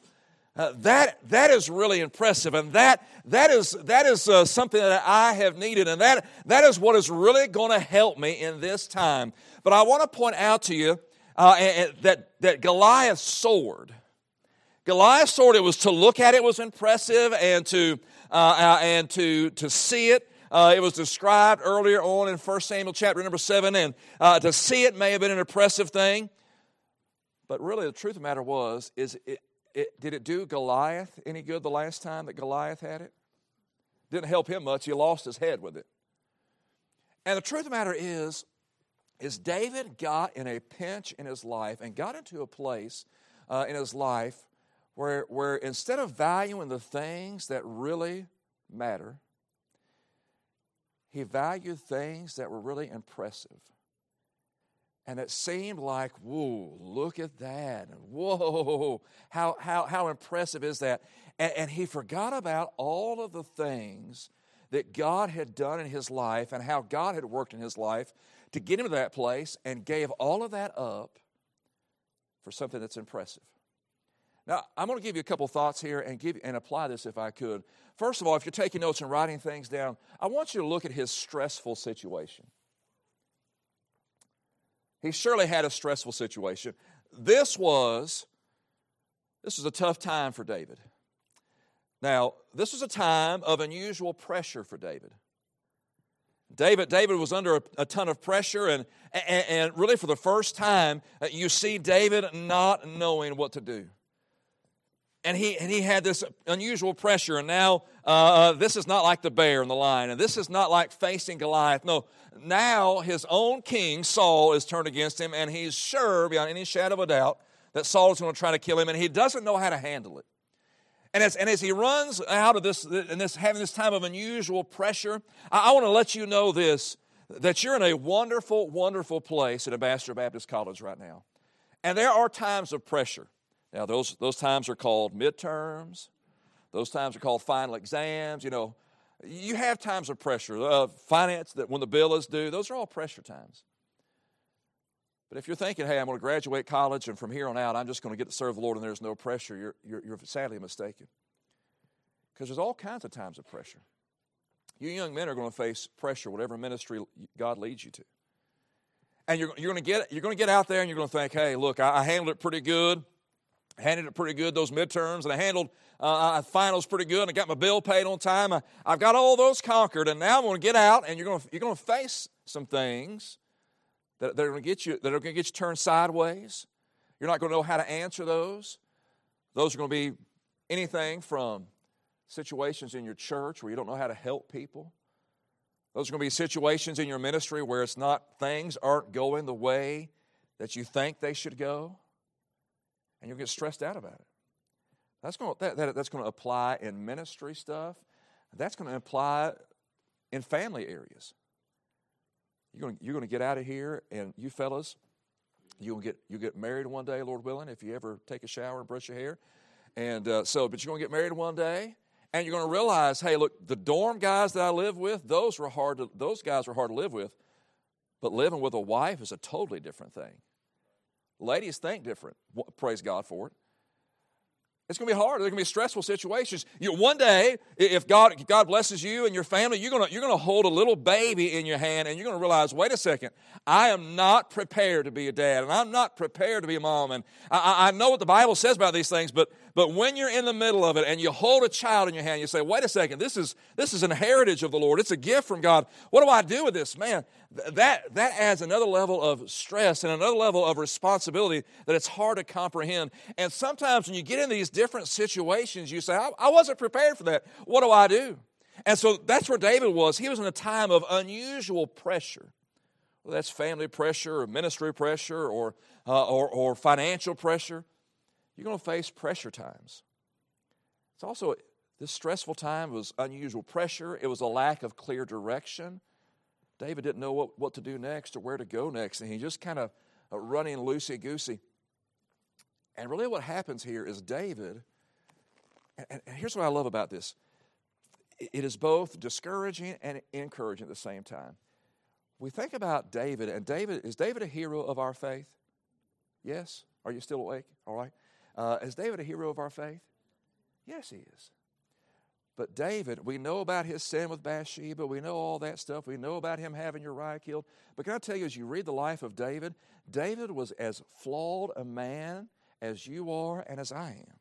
Uh, 0.60 0.74
that, 0.80 1.18
that 1.30 1.52
is 1.52 1.70
really 1.70 2.02
impressive, 2.02 2.54
and 2.54 2.74
that, 2.74 3.08
that 3.24 3.50
is, 3.50 3.72
that 3.86 4.06
is 4.06 4.28
uh, 4.28 4.44
something 4.44 4.82
that 4.82 5.02
I 5.06 5.32
have 5.32 5.58
needed, 5.58 5.88
and 5.88 6.02
that, 6.02 6.26
that 6.48 6.66
is 6.66 6.78
what 6.78 6.98
is 6.98 7.10
really 7.10 7.48
going 7.48 7.72
to 7.72 7.80
help 7.80 8.18
me 8.18 8.34
in 8.34 8.60
this 8.60 8.86
time. 8.86 9.32
But 9.64 9.72
I 9.72 9.84
want 9.84 10.02
to 10.02 10.08
point 10.10 10.36
out 10.36 10.64
to 10.64 10.76
you 10.76 11.00
uh, 11.38 11.56
that, 12.02 12.32
that 12.42 12.60
Goliath's 12.60 13.22
sword, 13.22 13.94
Goliath's 14.84 15.32
sword, 15.32 15.56
it 15.56 15.64
was 15.64 15.78
to 15.78 15.92
look 15.92 16.20
at 16.20 16.36
it 16.36 16.44
was 16.44 16.60
impressive 16.60 17.32
and 17.40 17.66
to, 17.68 17.98
uh, 18.30 18.34
uh, 18.34 18.80
and 18.82 19.10
to, 19.12 19.52
to 19.52 19.70
see 19.70 20.10
it. 20.10 20.30
Uh, 20.52 20.74
it 20.76 20.82
was 20.82 20.92
described 20.92 21.62
earlier 21.64 22.04
on 22.04 22.28
in 22.28 22.36
1 22.36 22.60
Samuel 22.60 22.92
chapter 22.92 23.24
number 23.24 23.38
7, 23.38 23.78
and 23.78 23.94
uh, 24.20 24.38
to 24.42 24.52
see 24.52 24.84
it 24.84 24.98
may 24.98 25.14
have 25.14 25.22
been 25.22 25.32
an 25.32 25.40
impressive 25.40 25.90
thing. 25.90 26.30
But 27.48 27.62
really, 27.62 27.86
the 27.86 27.94
truth 27.94 28.18
of 28.18 28.22
the 28.22 28.28
matter 28.28 28.44
was, 28.44 28.92
is 28.98 29.18
it, 29.26 29.40
it, 29.74 30.00
did 30.00 30.14
it 30.14 30.24
do 30.24 30.46
Goliath 30.46 31.20
any 31.26 31.42
good 31.42 31.64
the 31.64 31.70
last 31.70 32.02
time 32.02 32.26
that 32.26 32.34
Goliath 32.34 32.82
had 32.82 33.02
it? 33.02 33.14
Didn't 34.12 34.28
help 34.30 34.48
him 34.48 34.64
much. 34.64 34.86
He 34.86 34.94
lost 34.94 35.26
his 35.26 35.38
head 35.38 35.62
with 35.62 35.78
it. 35.78 35.86
And 37.26 37.38
the 37.38 37.42
truth 37.42 37.62
of 37.62 37.66
the 37.66 37.72
matter 37.72 37.96
is, 37.98 38.46
is 39.20 39.38
David 39.38 39.98
got 39.98 40.36
in 40.36 40.48
a 40.48 40.60
pinch 40.60 41.12
in 41.14 41.26
his 41.26 41.44
life 41.44 41.82
and 41.82 41.96
got 41.96 42.16
into 42.16 42.42
a 42.42 42.48
place 42.48 43.06
uh, 43.50 43.66
in 43.68 43.76
his 43.76 43.94
life 43.94 44.38
where, 44.96 45.26
where 45.30 45.56
instead 45.56 46.00
of 46.00 46.12
valuing 46.12 46.70
the 46.70 46.80
things 46.80 47.48
that 47.48 47.62
really 47.66 48.28
matter, 48.72 49.18
he 51.12 51.24
valued 51.24 51.80
things 51.80 52.36
that 52.36 52.50
were 52.50 52.60
really 52.60 52.90
impressive. 52.90 53.60
And 55.10 55.20
it 55.20 55.32
seemed 55.32 55.80
like, 55.80 56.12
whoa, 56.22 56.78
look 56.80 57.18
at 57.18 57.36
that. 57.40 57.88
Whoa, 58.12 59.02
how, 59.30 59.56
how, 59.60 59.88
how 59.88 60.10
impressive 60.10 60.64
is 60.64 60.78
that? 60.80 61.02
And, 61.40 61.52
and 61.58 61.72
he 61.72 61.88
forgot 61.88 62.32
about 62.32 62.74
all 62.78 63.20
of 63.20 63.32
the 63.32 63.42
things 63.42 64.30
that 64.70 64.94
God 64.94 65.32
had 65.32 65.56
done 65.56 65.80
in 65.80 65.88
his 65.88 66.12
life 66.12 66.54
and 66.54 66.64
how 66.64 66.84
God 66.84 67.16
had 67.16 67.26
worked 67.26 67.56
in 67.56 67.60
his 67.60 67.76
life 67.76 68.14
to 68.52 68.60
get 68.60 68.80
him 68.80 68.86
to 68.86 68.92
that 68.92 69.12
place 69.12 69.58
and 69.66 69.84
gave 69.84 70.12
all 70.12 70.44
of 70.44 70.52
that 70.52 70.78
up 70.78 71.18
for 72.44 72.52
something 72.52 72.80
that's 72.80 72.96
impressive. 72.96 73.42
Now, 74.46 74.62
I'm 74.78 74.86
going 74.86 75.00
to 75.00 75.04
give 75.04 75.16
you 75.16 75.22
a 75.22 75.24
couple 75.24 75.48
thoughts 75.48 75.82
here 75.82 76.02
and 76.02 76.20
give 76.20 76.38
and 76.44 76.56
apply 76.56 76.88
this 76.88 77.08
if 77.08 77.18
I 77.18 77.32
could. 77.32 77.64
First 77.98 78.22
of 78.22 78.28
all, 78.28 78.36
if 78.36 78.46
you're 78.46 78.52
taking 78.52 78.82
notes 78.82 79.02
and 79.02 79.10
writing 79.10 79.40
things 79.40 79.70
down, 79.70 79.98
I 80.22 80.28
want 80.28 80.54
you 80.54 80.62
to 80.62 80.68
look 80.68 80.86
at 80.86 80.92
his 80.92 81.10
stressful 81.10 81.78
situation. 81.78 82.46
He 85.02 85.12
surely 85.12 85.48
had 85.48 85.66
a 85.66 85.70
stressful 85.70 86.12
situation. 86.12 86.74
This 87.18 87.58
was 87.58 88.26
this 89.44 89.58
was 89.58 89.66
a 89.66 89.72
tough 89.72 90.00
time 90.00 90.34
for 90.34 90.44
David. 90.44 90.80
Now, 92.02 92.34
this 92.54 92.74
was 92.74 92.82
a 92.82 92.88
time 92.88 93.42
of 93.44 93.60
unusual 93.60 94.14
pressure 94.14 94.64
for 94.64 94.78
David. 94.78 95.12
David, 96.54 96.90
David 96.90 97.18
was 97.18 97.32
under 97.32 97.58
a, 97.58 97.62
a 97.78 97.86
ton 97.86 98.10
of 98.10 98.22
pressure, 98.22 98.68
and, 98.68 98.86
and, 99.14 99.46
and, 99.48 99.78
really 99.78 99.96
for 99.96 100.08
the 100.08 100.16
first 100.16 100.56
time, 100.56 101.02
uh, 101.22 101.28
you 101.32 101.48
see 101.48 101.78
David 101.78 102.26
not 102.34 102.88
knowing 102.88 103.36
what 103.36 103.54
to 103.54 103.62
do. 103.62 103.88
And 105.26 105.36
he, 105.36 105.58
and 105.58 105.70
he 105.70 105.82
had 105.82 106.06
this 106.06 106.24
unusual 106.48 106.94
pressure, 106.94 107.38
and 107.38 107.46
now 107.48 107.84
uh, 108.08 108.10
uh, 108.10 108.52
this 108.54 108.78
is 108.78 108.88
not 108.88 109.04
like 109.04 109.22
the 109.22 109.30
bear 109.30 109.62
and 109.62 109.70
the 109.70 109.76
lion, 109.76 110.10
and 110.10 110.20
this 110.20 110.38
is 110.38 110.50
not 110.50 110.72
like 110.72 110.94
facing 110.94 111.38
Goliath. 111.38 111.84
No, 111.84 112.06
now 112.42 113.00
his 113.00 113.26
own 113.30 113.62
king, 113.62 114.06
Saul, 114.06 114.54
is 114.54 114.64
turned 114.64 114.88
against 114.88 115.20
him, 115.20 115.34
and 115.34 115.52
he's 115.52 115.74
sure, 115.74 116.30
beyond 116.30 116.50
any 116.50 116.64
shadow 116.64 116.94
of 116.94 117.02
a 117.02 117.06
doubt, 117.06 117.40
that 117.74 117.86
Saul 117.86 118.14
is 118.14 118.22
going 118.22 118.34
to 118.34 118.40
try 118.40 118.52
to 118.52 118.60
kill 118.60 118.80
him, 118.80 118.88
and 118.88 118.98
he 118.98 119.10
doesn't 119.10 119.44
know 119.44 119.58
how 119.58 119.70
to 119.70 119.78
handle 119.78 120.20
it. 120.20 120.26
And 121.14 121.22
as, 121.22 121.36
and 121.36 121.50
as 121.50 121.60
he 121.60 121.74
runs 121.74 122.22
out 122.30 122.56
of 122.56 122.64
this, 122.64 122.86
and 122.86 123.20
this, 123.20 123.36
having 123.36 123.60
this 123.60 123.74
time 123.74 123.94
of 123.94 124.04
unusual 124.04 124.64
pressure, 124.64 125.22
I, 125.52 125.70
I 125.70 125.72
want 125.74 125.86
to 125.86 125.92
let 125.92 126.16
you 126.16 126.28
know 126.28 126.54
this 126.54 126.96
that 127.42 127.64
you're 127.64 127.76
in 127.76 127.84
a 127.84 127.94
wonderful, 127.94 128.70
wonderful 128.70 129.22
place 129.22 129.68
at 129.68 129.74
Ambassador 129.74 130.16
Baptist 130.16 130.48
College 130.48 130.82
right 130.82 130.98
now. 130.98 131.24
And 131.84 131.98
there 131.98 132.10
are 132.10 132.28
times 132.28 132.74
of 132.74 132.86
pressure. 132.86 133.28
Now, 133.74 133.86
those, 133.86 134.16
those 134.20 134.36
times 134.36 134.68
are 134.70 134.76
called 134.76 135.18
midterms, 135.18 136.10
those 136.72 136.90
times 136.90 137.16
are 137.16 137.20
called 137.20 137.42
final 137.42 137.76
exams. 137.76 138.44
You 138.44 138.50
know, 138.50 138.76
you 139.24 139.56
have 139.56 139.80
times 139.80 140.10
of 140.10 140.20
pressure. 140.20 140.62
Uh, 140.62 140.88
finance, 140.88 141.54
that 141.54 141.70
when 141.70 141.82
the 141.82 141.88
bill 141.88 142.16
is 142.16 142.28
due, 142.28 142.50
those 142.50 142.70
are 142.70 142.76
all 142.76 142.88
pressure 142.88 143.22
times. 143.22 143.64
But 145.30 145.38
if 145.38 145.48
you're 145.48 145.56
thinking, 145.56 145.86
hey, 145.86 146.00
I'm 146.00 146.08
going 146.08 146.18
to 146.18 146.22
graduate 146.22 146.66
college 146.66 147.08
and 147.08 147.18
from 147.18 147.30
here 147.32 147.48
on 147.48 147.58
out 147.58 147.76
I'm 147.76 147.86
just 147.86 148.02
going 148.02 148.14
to 148.14 148.18
get 148.18 148.30
to 148.30 148.36
serve 148.36 148.56
the 148.56 148.62
Lord 148.62 148.78
and 148.78 148.84
there's 148.84 149.02
no 149.02 149.14
pressure, 149.14 149.56
you're, 149.56 149.76
you're, 149.84 150.04
you're 150.04 150.20
sadly 150.24 150.58
mistaken. 150.58 151.08
Because 152.34 152.50
there's 152.50 152.58
all 152.58 152.74
kinds 152.74 153.06
of 153.06 153.12
times 153.12 153.38
of 153.38 153.48
pressure. 153.48 153.80
You 154.80 154.90
young 154.90 155.14
men 155.14 155.30
are 155.30 155.36
going 155.36 155.50
to 155.50 155.56
face 155.56 155.88
pressure, 155.98 156.32
whatever 156.32 156.58
ministry 156.58 157.00
God 157.38 157.60
leads 157.60 157.84
you 157.84 157.92
to. 157.92 158.04
And 159.28 159.40
you're, 159.40 159.52
you're, 159.58 159.72
going, 159.72 159.84
to 159.84 159.88
get, 159.88 160.12
you're 160.12 160.22
going 160.22 160.36
to 160.36 160.42
get 160.42 160.50
out 160.50 160.68
there 160.68 160.82
and 160.82 160.90
you're 160.90 160.96
going 160.96 161.10
to 161.10 161.16
think, 161.16 161.34
hey, 161.34 161.56
look, 161.56 161.80
I, 161.80 161.98
I 161.98 162.04
handled 162.04 162.30
it 162.30 162.40
pretty 162.40 162.62
good. 162.62 163.04
I 163.80 163.82
handled 163.82 164.08
it 164.08 164.14
pretty 164.14 164.34
good, 164.34 164.54
those 164.54 164.72
midterms, 164.72 165.24
and 165.24 165.32
I 165.32 165.38
handled 165.38 165.70
uh, 166.02 166.42
finals 166.42 166.86
pretty 166.86 167.06
good, 167.06 167.22
and 167.22 167.30
I 167.30 167.34
got 167.34 167.48
my 167.48 167.56
bill 167.56 167.82
paid 167.82 168.06
on 168.06 168.20
time. 168.20 168.52
I, 168.52 168.62
I've 168.86 169.00
got 169.00 169.16
all 169.16 169.38
those 169.38 169.62
conquered, 169.62 170.10
and 170.10 170.20
now 170.20 170.40
I'm 170.40 170.44
going 170.44 170.60
to 170.60 170.66
get 170.66 170.76
out, 170.76 171.06
and 171.08 171.18
you're 171.18 171.26
going 171.26 171.40
to, 171.40 171.48
you're 171.52 171.62
going 171.62 171.76
to 171.76 171.82
face 171.82 172.28
some 172.46 172.66
things 172.66 173.38
that, 174.20 174.36
that 174.36 174.44
are 174.44 174.50
going 174.50 174.62
to 174.62 174.68
get 174.70 174.86
you 174.86 175.00
that 175.02 175.08
are 175.08 175.20
going 175.20 175.34
to 175.34 175.34
get 175.34 175.48
you 175.48 175.54
turned 175.54 175.80
sideways. 175.80 176.68
You're 177.20 177.30
not 177.30 177.40
going 177.40 177.52
to 177.52 177.56
know 177.56 177.64
how 177.64 177.78
to 177.78 177.90
answer 177.90 178.26
those. 178.26 178.80
Those 179.56 179.76
are 179.76 179.78
going 179.78 179.90
to 179.90 179.96
be 180.12 180.18
anything 180.70 181.22
from 181.22 181.66
situations 182.28 182.96
in 182.96 183.06
your 183.06 183.14
church 183.14 183.64
where 183.64 183.70
you 183.70 183.76
don't 183.76 183.88
know 183.88 183.96
how 183.96 184.08
to 184.08 184.14
help 184.14 184.52
people. 184.52 184.94
Those 185.96 186.10
are 186.10 186.12
going 186.12 186.20
to 186.20 186.26
be 186.26 186.30
situations 186.30 187.00
in 187.00 187.08
your 187.08 187.20
ministry 187.20 187.64
where 187.64 187.82
it's 187.82 187.98
not 187.98 188.24
things 188.40 188.78
aren't 188.78 189.12
going 189.12 189.46
the 189.46 189.54
way 189.54 190.10
that 190.60 190.76
you 190.76 190.84
think 190.84 191.20
they 191.20 191.34
should 191.34 191.58
go, 191.58 191.98
and 193.22 193.30
you'll 193.30 193.38
get 193.38 193.50
stressed 193.50 193.84
out 193.84 193.98
about 193.98 194.14
it. 194.14 194.28
That's 195.22 195.38
going 195.38 195.54
to, 195.54 195.60
that, 195.60 195.78
that, 195.78 195.96
that's 195.96 196.10
going 196.10 196.24
to 196.24 196.28
apply 196.28 196.78
in 196.82 197.06
ministry 197.06 197.54
stuff. 197.54 197.98
That's 198.56 198.76
going 198.76 198.90
to 198.90 198.96
apply 198.96 199.54
in 200.32 200.42
family 200.42 200.88
areas. 200.88 201.34
You're 202.74 202.82
going, 202.82 202.98
to, 202.98 203.04
you're 203.04 203.14
going 203.14 203.26
to 203.26 203.30
get 203.30 203.42
out 203.42 203.58
of 203.58 203.66
here, 203.66 204.04
and 204.12 204.34
you 204.38 204.50
fellas, 204.50 204.96
you'll 205.80 206.00
get 206.00 206.18
you 206.30 206.38
get 206.38 206.56
married 206.56 206.88
one 206.88 207.06
day, 207.06 207.22
Lord 207.22 207.44
willing, 207.44 207.68
if 207.68 207.84
you 207.84 207.96
ever 207.96 208.20
take 208.28 208.44
a 208.44 208.48
shower 208.48 208.80
and 208.80 208.88
brush 208.88 209.10
your 209.10 209.18
hair. 209.18 209.40
And 209.98 210.28
uh, 210.28 210.46
so, 210.46 210.68
but 210.68 210.84
you're 210.84 210.92
going 210.92 211.02
to 211.02 211.04
get 211.04 211.12
married 211.12 211.34
one 211.34 211.56
day, 211.56 211.96
and 212.32 212.46
you're 212.46 212.56
going 212.56 212.66
to 212.66 212.72
realize, 212.72 213.20
hey, 213.20 213.36
look, 213.38 213.68
the 213.68 213.76
dorm 213.76 214.20
guys 214.20 214.54
that 214.54 214.62
I 214.62 214.70
live 214.70 214.98
with, 214.98 215.28
those 215.28 215.60
were 215.60 215.70
hard. 215.70 215.98
To, 215.98 216.10
those 216.16 216.42
guys 216.42 216.68
were 216.68 216.74
hard 216.74 216.92
to 216.92 216.96
live 216.96 217.12
with, 217.12 217.32
but 218.22 218.32
living 218.32 218.62
with 218.62 218.74
a 218.74 218.80
wife 218.80 219.22
is 219.22 219.32
a 219.32 219.38
totally 219.38 219.80
different 219.80 220.14
thing. 220.14 220.42
Ladies 221.40 221.78
think 221.78 222.04
different. 222.04 222.38
Praise 222.78 223.02
God 223.02 223.26
for 223.26 223.48
it. 223.48 223.54
It's 224.90 224.98
going 224.98 225.08
to 225.08 225.14
be 225.14 225.20
hard. 225.20 225.40
There's 225.40 225.52
going 225.52 225.60
to 225.60 225.62
be 225.62 225.66
stressful 225.66 226.02
situations. 226.02 226.66
You, 226.80 226.96
one 226.96 227.20
day, 227.20 227.58
if 227.78 228.08
God, 228.08 228.34
if 228.34 228.48
God 228.48 228.68
blesses 228.68 229.04
you 229.04 229.28
and 229.28 229.36
your 229.36 229.44
family, 229.44 229.78
you're 229.78 229.92
going, 229.92 230.08
to, 230.08 230.12
you're 230.12 230.22
going 230.22 230.34
to 230.34 230.44
hold 230.44 230.66
a 230.66 230.70
little 230.70 230.96
baby 230.96 231.54
in 231.60 231.68
your 231.68 231.78
hand 231.78 232.08
and 232.08 232.18
you're 232.18 232.26
going 232.26 232.36
to 232.36 232.42
realize, 232.42 232.74
wait 232.74 232.92
a 232.92 232.98
second, 232.98 233.30
I 233.68 233.90
am 233.90 234.16
not 234.16 234.50
prepared 234.50 235.06
to 235.06 235.12
be 235.12 235.28
a 235.28 235.32
dad 235.32 235.64
and 235.64 235.72
I'm 235.72 235.92
not 235.92 236.18
prepared 236.18 236.64
to 236.64 236.68
be 236.68 236.76
a 236.76 236.80
mom. 236.80 237.12
And 237.12 237.24
I, 237.52 237.90
I 237.90 237.92
know 237.92 238.10
what 238.10 238.20
the 238.20 238.26
Bible 238.26 238.56
says 238.56 238.78
about 238.78 238.96
these 238.96 239.10
things, 239.10 239.32
but, 239.32 239.52
but 239.80 239.94
when 239.94 240.18
you're 240.18 240.30
in 240.30 240.44
the 240.44 240.52
middle 240.52 240.84
of 240.84 240.98
it 240.98 241.06
and 241.08 241.22
you 241.22 241.32
hold 241.32 241.64
a 241.64 241.70
child 241.70 242.10
in 242.10 242.14
your 242.14 242.22
hand, 242.22 242.42
you 242.42 242.48
say, 242.48 242.60
wait 242.60 242.84
a 242.84 242.90
second, 242.90 243.18
this 243.18 243.38
is, 243.38 243.56
this 243.78 243.94
is 243.94 244.04
an 244.04 244.12
heritage 244.12 244.62
of 244.62 244.72
the 244.72 244.78
Lord. 244.78 245.00
It's 245.00 245.12
a 245.12 245.16
gift 245.16 245.48
from 245.48 245.62
God. 245.62 245.86
What 246.10 246.22
do 246.22 246.28
I 246.28 246.42
do 246.42 246.66
with 246.66 246.74
this? 246.74 246.98
Man, 246.98 247.24
that, 247.72 248.14
that 248.14 248.34
adds 248.38 248.62
another 248.62 248.84
level 248.84 249.22
of 249.22 249.50
stress 249.50 250.04
and 250.04 250.12
another 250.12 250.36
level 250.36 250.66
of 250.66 250.78
responsibility 250.78 251.66
that 251.86 251.96
it's 251.96 252.08
hard 252.08 252.40
to 252.40 252.44
comprehend. 252.44 253.12
And 253.38 253.54
sometimes 253.54 254.08
when 254.08 254.18
you 254.18 254.22
get 254.22 254.40
in 254.40 254.50
these 254.50 254.70
different 254.70 255.08
situations, 255.08 255.90
you 255.90 256.02
say, 256.02 256.14
I, 256.14 256.32
I 256.38 256.50
wasn't 256.50 256.78
prepared 256.78 257.18
for 257.18 257.24
that. 257.24 257.46
What 257.64 257.80
do 257.80 257.90
I 257.90 258.10
do? 258.10 258.38
And 258.86 259.00
so 259.00 259.16
that's 259.16 259.48
where 259.48 259.58
David 259.58 259.94
was. 259.94 260.18
He 260.18 260.28
was 260.28 260.40
in 260.40 260.46
a 260.46 260.52
time 260.52 260.92
of 260.92 261.06
unusual 261.10 261.88
pressure. 261.88 262.50
Well, 263.24 263.34
that's 263.34 263.50
family 263.50 263.88
pressure 263.88 264.42
or 264.42 264.48
ministry 264.48 264.94
pressure 264.94 265.48
or, 265.48 265.74
uh, 266.06 266.26
or, 266.26 266.50
or 266.50 266.76
financial 266.76 267.34
pressure. 267.34 267.86
You're 268.60 268.66
going 268.66 268.78
to 268.78 268.84
face 268.84 269.10
pressure 269.10 269.50
times. 269.50 270.04
It's 271.16 271.24
also, 271.24 271.56
this 271.98 272.12
stressful 272.12 272.56
time 272.56 272.92
was 272.92 273.14
unusual 273.18 273.64
pressure. 273.64 274.20
It 274.22 274.28
was 274.28 274.42
a 274.42 274.48
lack 274.48 274.84
of 274.84 274.98
clear 274.98 275.24
direction. 275.24 276.02
David 276.78 277.06
didn't 277.06 277.22
know 277.22 277.32
what, 277.32 277.58
what 277.58 277.74
to 277.76 277.82
do 277.82 277.98
next 277.98 278.36
or 278.36 278.42
where 278.42 278.58
to 278.58 278.66
go 278.66 278.90
next, 278.90 279.22
and 279.22 279.32
he 279.32 279.38
just 279.38 279.62
kind 279.62 279.80
of 279.80 279.92
uh, 280.34 280.38
running 280.38 280.76
loosey 280.76 281.18
goosey. 281.18 281.60
And 282.98 283.10
really, 283.10 283.28
what 283.28 283.44
happens 283.44 283.82
here 283.82 284.04
is 284.04 284.22
David, 284.22 284.84
and, 285.98 286.20
and 286.28 286.36
here's 286.36 286.54
what 286.54 286.66
I 286.66 286.68
love 286.68 286.86
about 286.86 287.10
this 287.10 287.36
it 288.40 288.66
is 288.66 288.76
both 288.76 289.22
discouraging 289.22 289.96
and 290.02 290.20
encouraging 290.34 290.84
at 290.84 290.90
the 290.90 290.98
same 290.98 291.24
time. 291.24 291.56
We 292.40 292.50
think 292.50 292.74
about 292.74 293.10
David, 293.10 293.48
and 293.48 293.66
David 293.66 294.04
is 294.04 294.18
David 294.18 294.44
a 294.44 294.48
hero 294.48 294.82
of 294.82 295.00
our 295.00 295.14
faith? 295.14 295.48
Yes. 296.44 296.84
Are 297.06 297.14
you 297.14 297.22
still 297.22 297.40
awake? 297.40 297.64
All 297.88 297.96
right. 297.96 298.12
Uh, 298.56 298.78
is 298.82 298.96
David 298.96 299.20
a 299.20 299.24
hero 299.24 299.50
of 299.50 299.60
our 299.60 299.70
faith? 299.70 300.02
Yes, 300.86 301.10
he 301.10 301.18
is. 301.18 301.52
But 302.58 302.76
David, 302.76 303.26
we 303.26 303.38
know 303.38 303.60
about 303.60 303.86
his 303.86 304.04
sin 304.04 304.28
with 304.28 304.44
Bathsheba. 304.44 305.08
We 305.08 305.22
know 305.22 305.36
all 305.36 305.60
that 305.60 305.80
stuff. 305.80 306.06
We 306.06 306.18
know 306.18 306.36
about 306.36 306.60
him 306.60 306.74
having 306.74 307.04
Uriah 307.04 307.40
killed. 307.40 307.64
But 307.96 308.04
can 308.04 308.16
I 308.16 308.18
tell 308.18 308.36
you, 308.36 308.46
as 308.46 308.56
you 308.56 308.66
read 308.66 308.86
the 308.86 308.92
life 308.92 309.24
of 309.24 309.34
David, 309.34 309.76
David 310.12 310.52
was 310.52 310.72
as 310.72 311.02
flawed 311.22 311.72
a 311.78 311.86
man 311.86 312.50
as 312.82 313.08
you 313.08 313.32
are 313.32 313.64
and 313.68 313.80
as 313.80 313.94
I 313.94 314.10
am. 314.28 314.36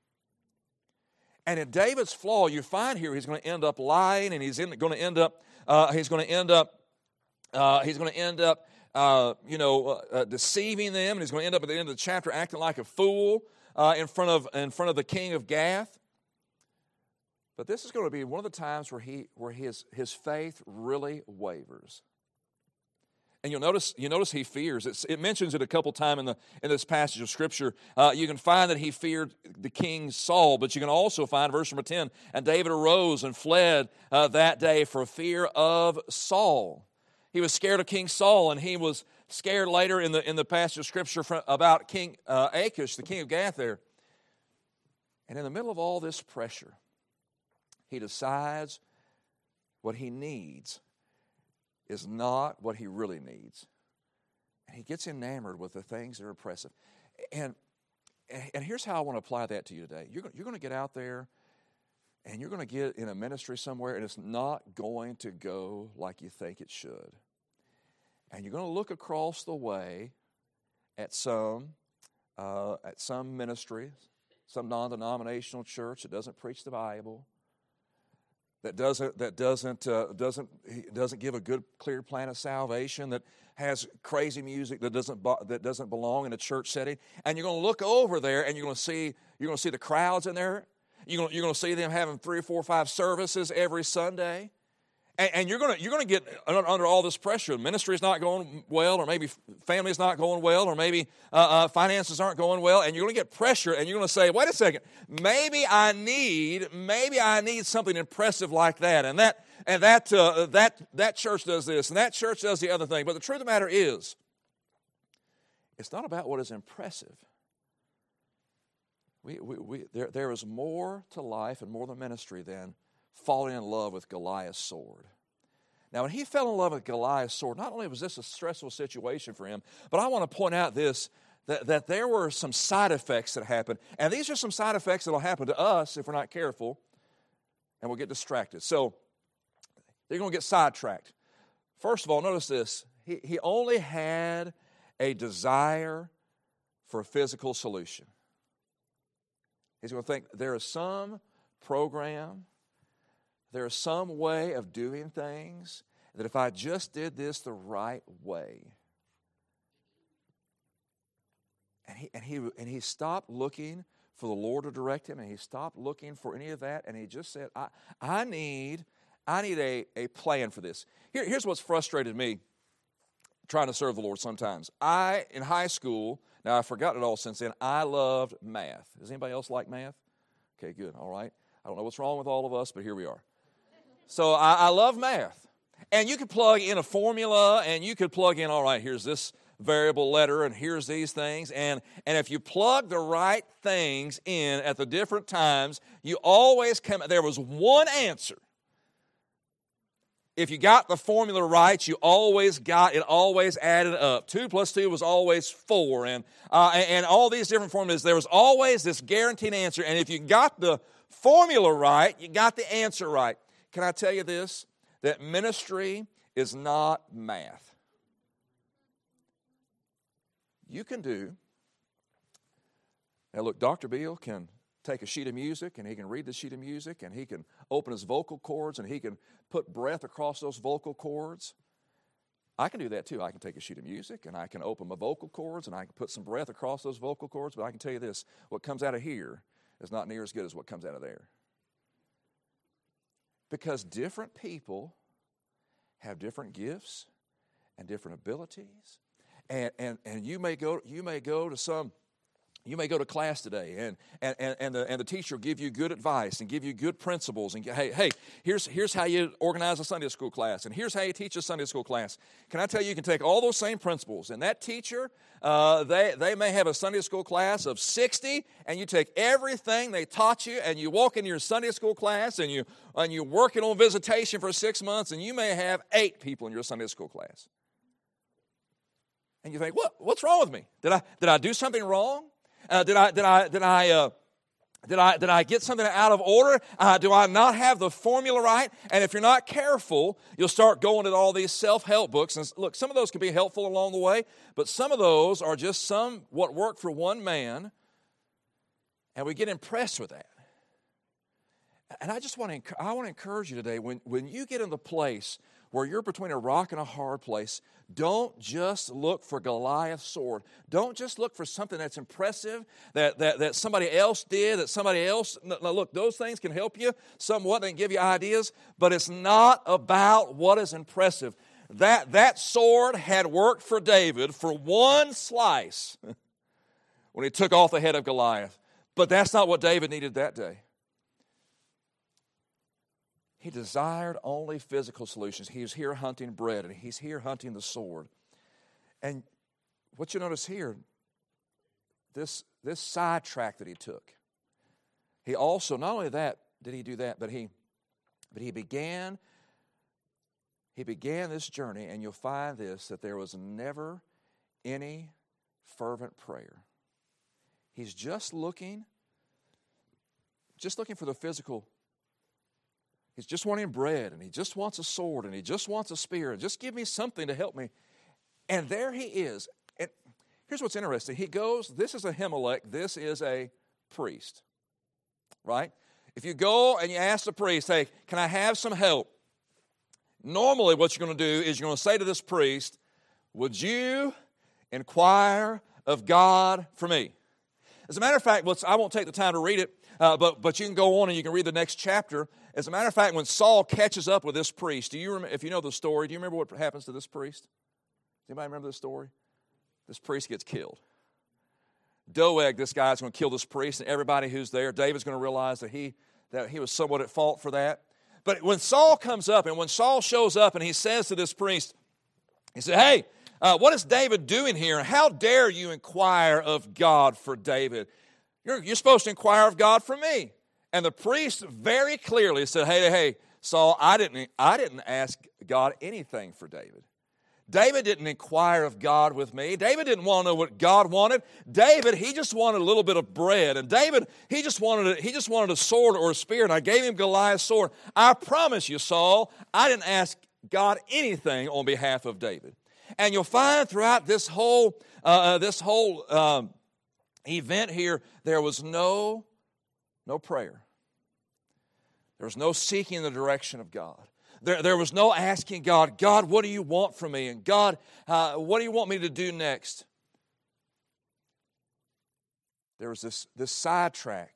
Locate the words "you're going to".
60.35-60.61, 62.41-62.67, 68.45-68.71, 87.39-87.67, 88.57-88.81, 89.39-89.63, 91.07-91.35, 91.35-91.59, 95.49-95.83, 102.95-103.21, 103.89-104.13, 380.97-381.25, 381.59-381.83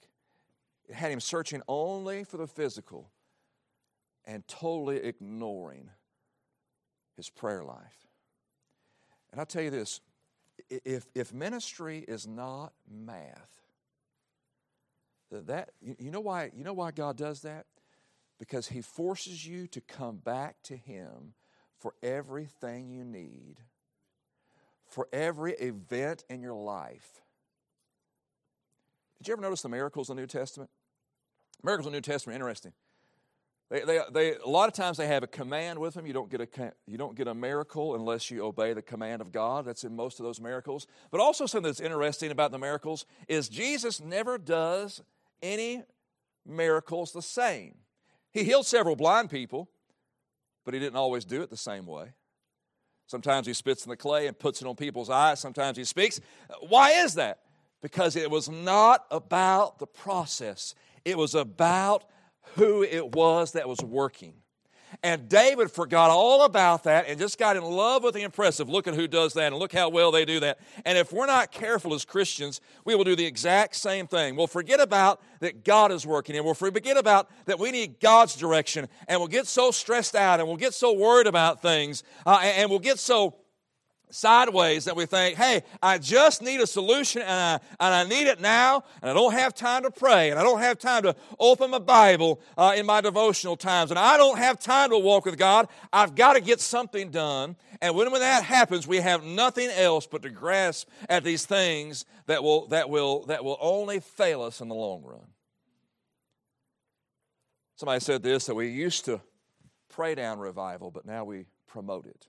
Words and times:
It 0.89 0.95
had 0.95 1.13
him 1.13 1.21
searching 1.21 1.63
only 1.69 2.25
for 2.25 2.37
the 2.37 2.47
physical 2.47 3.11
and 4.25 4.47
totally 4.47 4.97
ignoring 4.99 5.91
his 7.17 7.31
prayer 7.31 7.63
life. 7.63 8.09
And 9.31 9.41
I'll 9.41 9.47
tell 9.47 9.63
you 9.63 9.71
this 9.71 10.01
if, 10.69 11.07
if 11.15 11.33
ministry 11.33 12.05
is 12.07 12.27
not 12.27 12.73
math, 12.89 13.62
that 15.41 15.71
you 15.81 16.11
know 16.11 16.21
why 16.21 16.51
you 16.55 16.65
know 16.65 16.73
why 16.73 16.91
God 16.91 17.17
does 17.17 17.43
that? 17.43 17.67
Because 18.39 18.69
he 18.69 18.81
forces 18.83 19.47
you 19.47 19.67
to 19.69 19.81
come 19.81 20.17
back 20.17 20.57
to 20.65 20.77
him 20.77 21.35
for 21.79 21.95
everything 22.03 22.91
you 22.91 23.05
need. 23.05 23.57
For 24.87 25.09
every 25.13 25.53
event 25.55 26.25
in 26.29 26.43
your 26.43 26.55
life. 26.55 27.23
Did 29.19 29.29
you 29.29 29.33
ever 29.33 29.43
notice 29.43 29.63
the 29.63 29.69
miracles 29.69 30.11
in 30.11 30.17
the 30.17 30.23
New 30.23 30.27
Testament? 30.27 30.71
Miracles 31.63 31.87
in 31.87 31.93
the 31.93 31.97
New 31.97 32.03
Testament 32.03 32.35
interesting. 32.35 32.73
They, 33.71 33.85
they, 33.85 34.01
they, 34.13 34.35
a 34.35 34.49
lot 34.49 34.69
of 34.69 34.75
times 34.75 34.99
they 34.99 35.07
have 35.07 35.23
a 35.23 35.27
command 35.27 35.79
with 35.79 35.95
them. 35.95 36.07
You 36.07 36.13
don't, 36.13 36.29
get 36.29 36.43
a, 36.43 36.73
you 36.87 36.99
don't 36.99 37.17
get 37.17 37.27
a 37.27 37.35
miracle 37.35 37.95
unless 37.95 38.31
you 38.31 38.45
obey 38.45 38.75
the 38.75 38.83
command 38.83 39.23
of 39.23 39.33
God. 39.33 39.65
That's 39.65 39.83
in 39.83 39.97
most 39.97 40.21
of 40.21 40.25
those 40.25 40.43
miracles. 40.43 40.87
But 41.11 41.21
also, 41.21 41.47
something 41.47 41.71
that's 41.71 41.81
interesting 41.81 42.31
about 42.31 42.51
the 42.51 42.59
miracles 42.59 43.07
is 43.29 43.49
Jesus 43.49 43.99
never 43.99 44.37
does 44.37 45.01
any 45.43 45.83
miracles 46.47 47.13
the 47.13 47.23
same. 47.23 47.77
He 48.33 48.45
healed 48.45 48.67
several 48.67 48.97
blind 48.97 49.31
people, 49.31 49.69
but 50.65 50.75
he 50.75 50.81
didn't 50.81 50.97
always 50.97 51.25
do 51.25 51.43
it 51.43 51.51
the 51.51 51.57
same 51.57 51.87
way. 51.87 52.13
Sometimes 53.07 53.47
he 53.47 53.53
spits 53.53 53.85
in 53.85 53.91
the 53.91 53.97
clay 53.97 54.27
and 54.27 54.39
puts 54.39 54.63
it 54.63 54.69
on 54.69 54.75
people's 54.75 55.11
eyes. 55.11 55.41
Sometimes 55.41 55.77
he 55.77 55.85
speaks. 55.85 56.21
Why 56.61 56.93
is 56.93 57.15
that? 57.15 57.41
Because 57.83 58.17
it 58.17 58.31
was 58.31 58.49
not 58.49 59.05
about 59.11 59.79
the 59.79 59.87
process, 59.87 60.75
it 61.05 61.19
was 61.19 61.35
about 61.35 62.05
who 62.55 62.83
it 62.83 63.15
was 63.15 63.53
that 63.53 63.69
was 63.69 63.81
working. 63.81 64.35
And 65.03 65.29
David 65.29 65.71
forgot 65.71 66.11
all 66.11 66.45
about 66.45 66.85
that 66.85 67.07
and 67.09 67.19
just 67.19 67.39
got 67.39 67.57
in 67.57 67.63
love 67.63 68.03
with 68.03 68.15
the 68.15 68.23
impressive. 68.23 68.69
Look 68.69 68.87
at 68.87 68.95
who 68.95 69.09
does 69.09 69.35
that 69.35 69.53
and 69.53 69.57
look 69.57 69.73
how 69.73 69.89
well 69.89 70.11
they 70.11 70.25
do 70.25 70.41
that. 70.41 70.59
And 70.85 70.99
if 70.99 71.13
we're 71.13 71.27
not 71.27 71.51
careful 71.51 71.95
as 71.95 72.05
Christians, 72.05 72.61
we 72.85 72.95
will 72.95 73.05
do 73.05 73.17
the 73.17 73.25
exact 73.25 73.77
same 73.77 74.07
thing. 74.07 74.37
We'll 74.37 74.47
forget 74.47 74.81
about 74.81 75.21
that 75.41 75.65
God 75.65 75.93
is 75.93 76.07
working 76.07 76.37
and 76.37 76.45
we'll 76.45 76.55
forget 76.55 76.97
about 76.97 77.31
that 77.47 77.59
we 77.59 77.71
need 77.73 78.01
God's 78.01 78.37
direction 78.37 78.89
and 79.09 79.21
we'll 79.21 79.29
get 79.29 79.47
so 79.47 79.71
stressed 79.71 80.15
out 80.15 80.41
and 80.41 80.49
we'll 80.49 80.57
get 80.57 80.75
so 80.75 80.93
worried 80.93 81.27
about 81.27 81.63
things 81.63 82.03
uh, 82.27 82.41
and 82.43 82.71
we'll 82.71 82.79
get 82.79 82.99
so 82.99 83.35
sideways 84.13 84.85
that 84.85 84.95
we 84.95 85.07
think, 85.07 85.37
hey, 85.37 85.63
I 85.83 85.99
just 85.99 86.43
need 86.43 86.61
a 86.61 86.67
solution 86.67 87.23
and 87.23 87.31
I, 87.31 87.55
and 87.81 87.95
I 87.95 88.05
need 88.05 88.29
it 88.29 88.41
now, 88.41 88.85
and 89.01 89.11
I 89.11 89.15
don't 89.15 89.33
have 89.33 89.55
time 89.55 89.83
to 89.83 89.91
pray, 89.91 90.31
and 90.31 90.39
I 90.39 90.43
don't 90.43 90.61
have 90.61 90.79
time 90.79 91.03
to 91.05 91.17
open 91.41 91.71
my 91.71 91.79
Bible 91.79 92.41
uh, 92.57 92.75
in 92.77 92.87
my 92.87 93.01
devotional 93.01 93.57
times, 93.57 93.91
and 93.91 93.99
I 93.99 94.17
don't 94.17 94.39
have 94.39 94.61
time 94.61 94.91
to 94.91 94.99
walk 94.99 95.25
with 95.25 95.39
God. 95.39 95.69
I've 95.93 96.15
got 96.15 96.35
to 96.35 96.41
get 96.41 96.61
something 96.61 97.11
done. 97.11 97.57
And 97.81 97.97
when, 97.97 98.13
when 98.13 98.21
that 98.21 98.45
happens, 98.45 98.87
we 98.87 98.99
have 98.99 99.25
nothing 99.25 99.71
else 99.71 100.07
but 100.07 100.23
to 100.23 100.31
grasp 100.31 100.89
at 101.09 101.25
these 101.25 101.47
things 101.47 102.05
that 102.27 102.43
will, 102.43 102.69
that 102.69 102.89
will, 102.89 103.25
that 103.27 103.45
will 103.45 103.59
only 103.61 104.01
fail 104.01 104.43
us 104.43 104.61
in 104.61 104.69
the 104.69 104.75
long 104.75 105.03
run. 105.03 105.27
Somebody 107.77 108.01
said 108.01 108.23
this 108.23 108.47
that 108.47 108.55
we 108.55 108.69
used 108.69 109.07
to 109.07 109.21
pray 109.89 110.15
down 110.15 110.39
revival, 110.39 110.91
but 110.91 111.05
now 111.05 111.25
we 111.25 111.47
promote 111.67 112.07
it. 112.07 112.29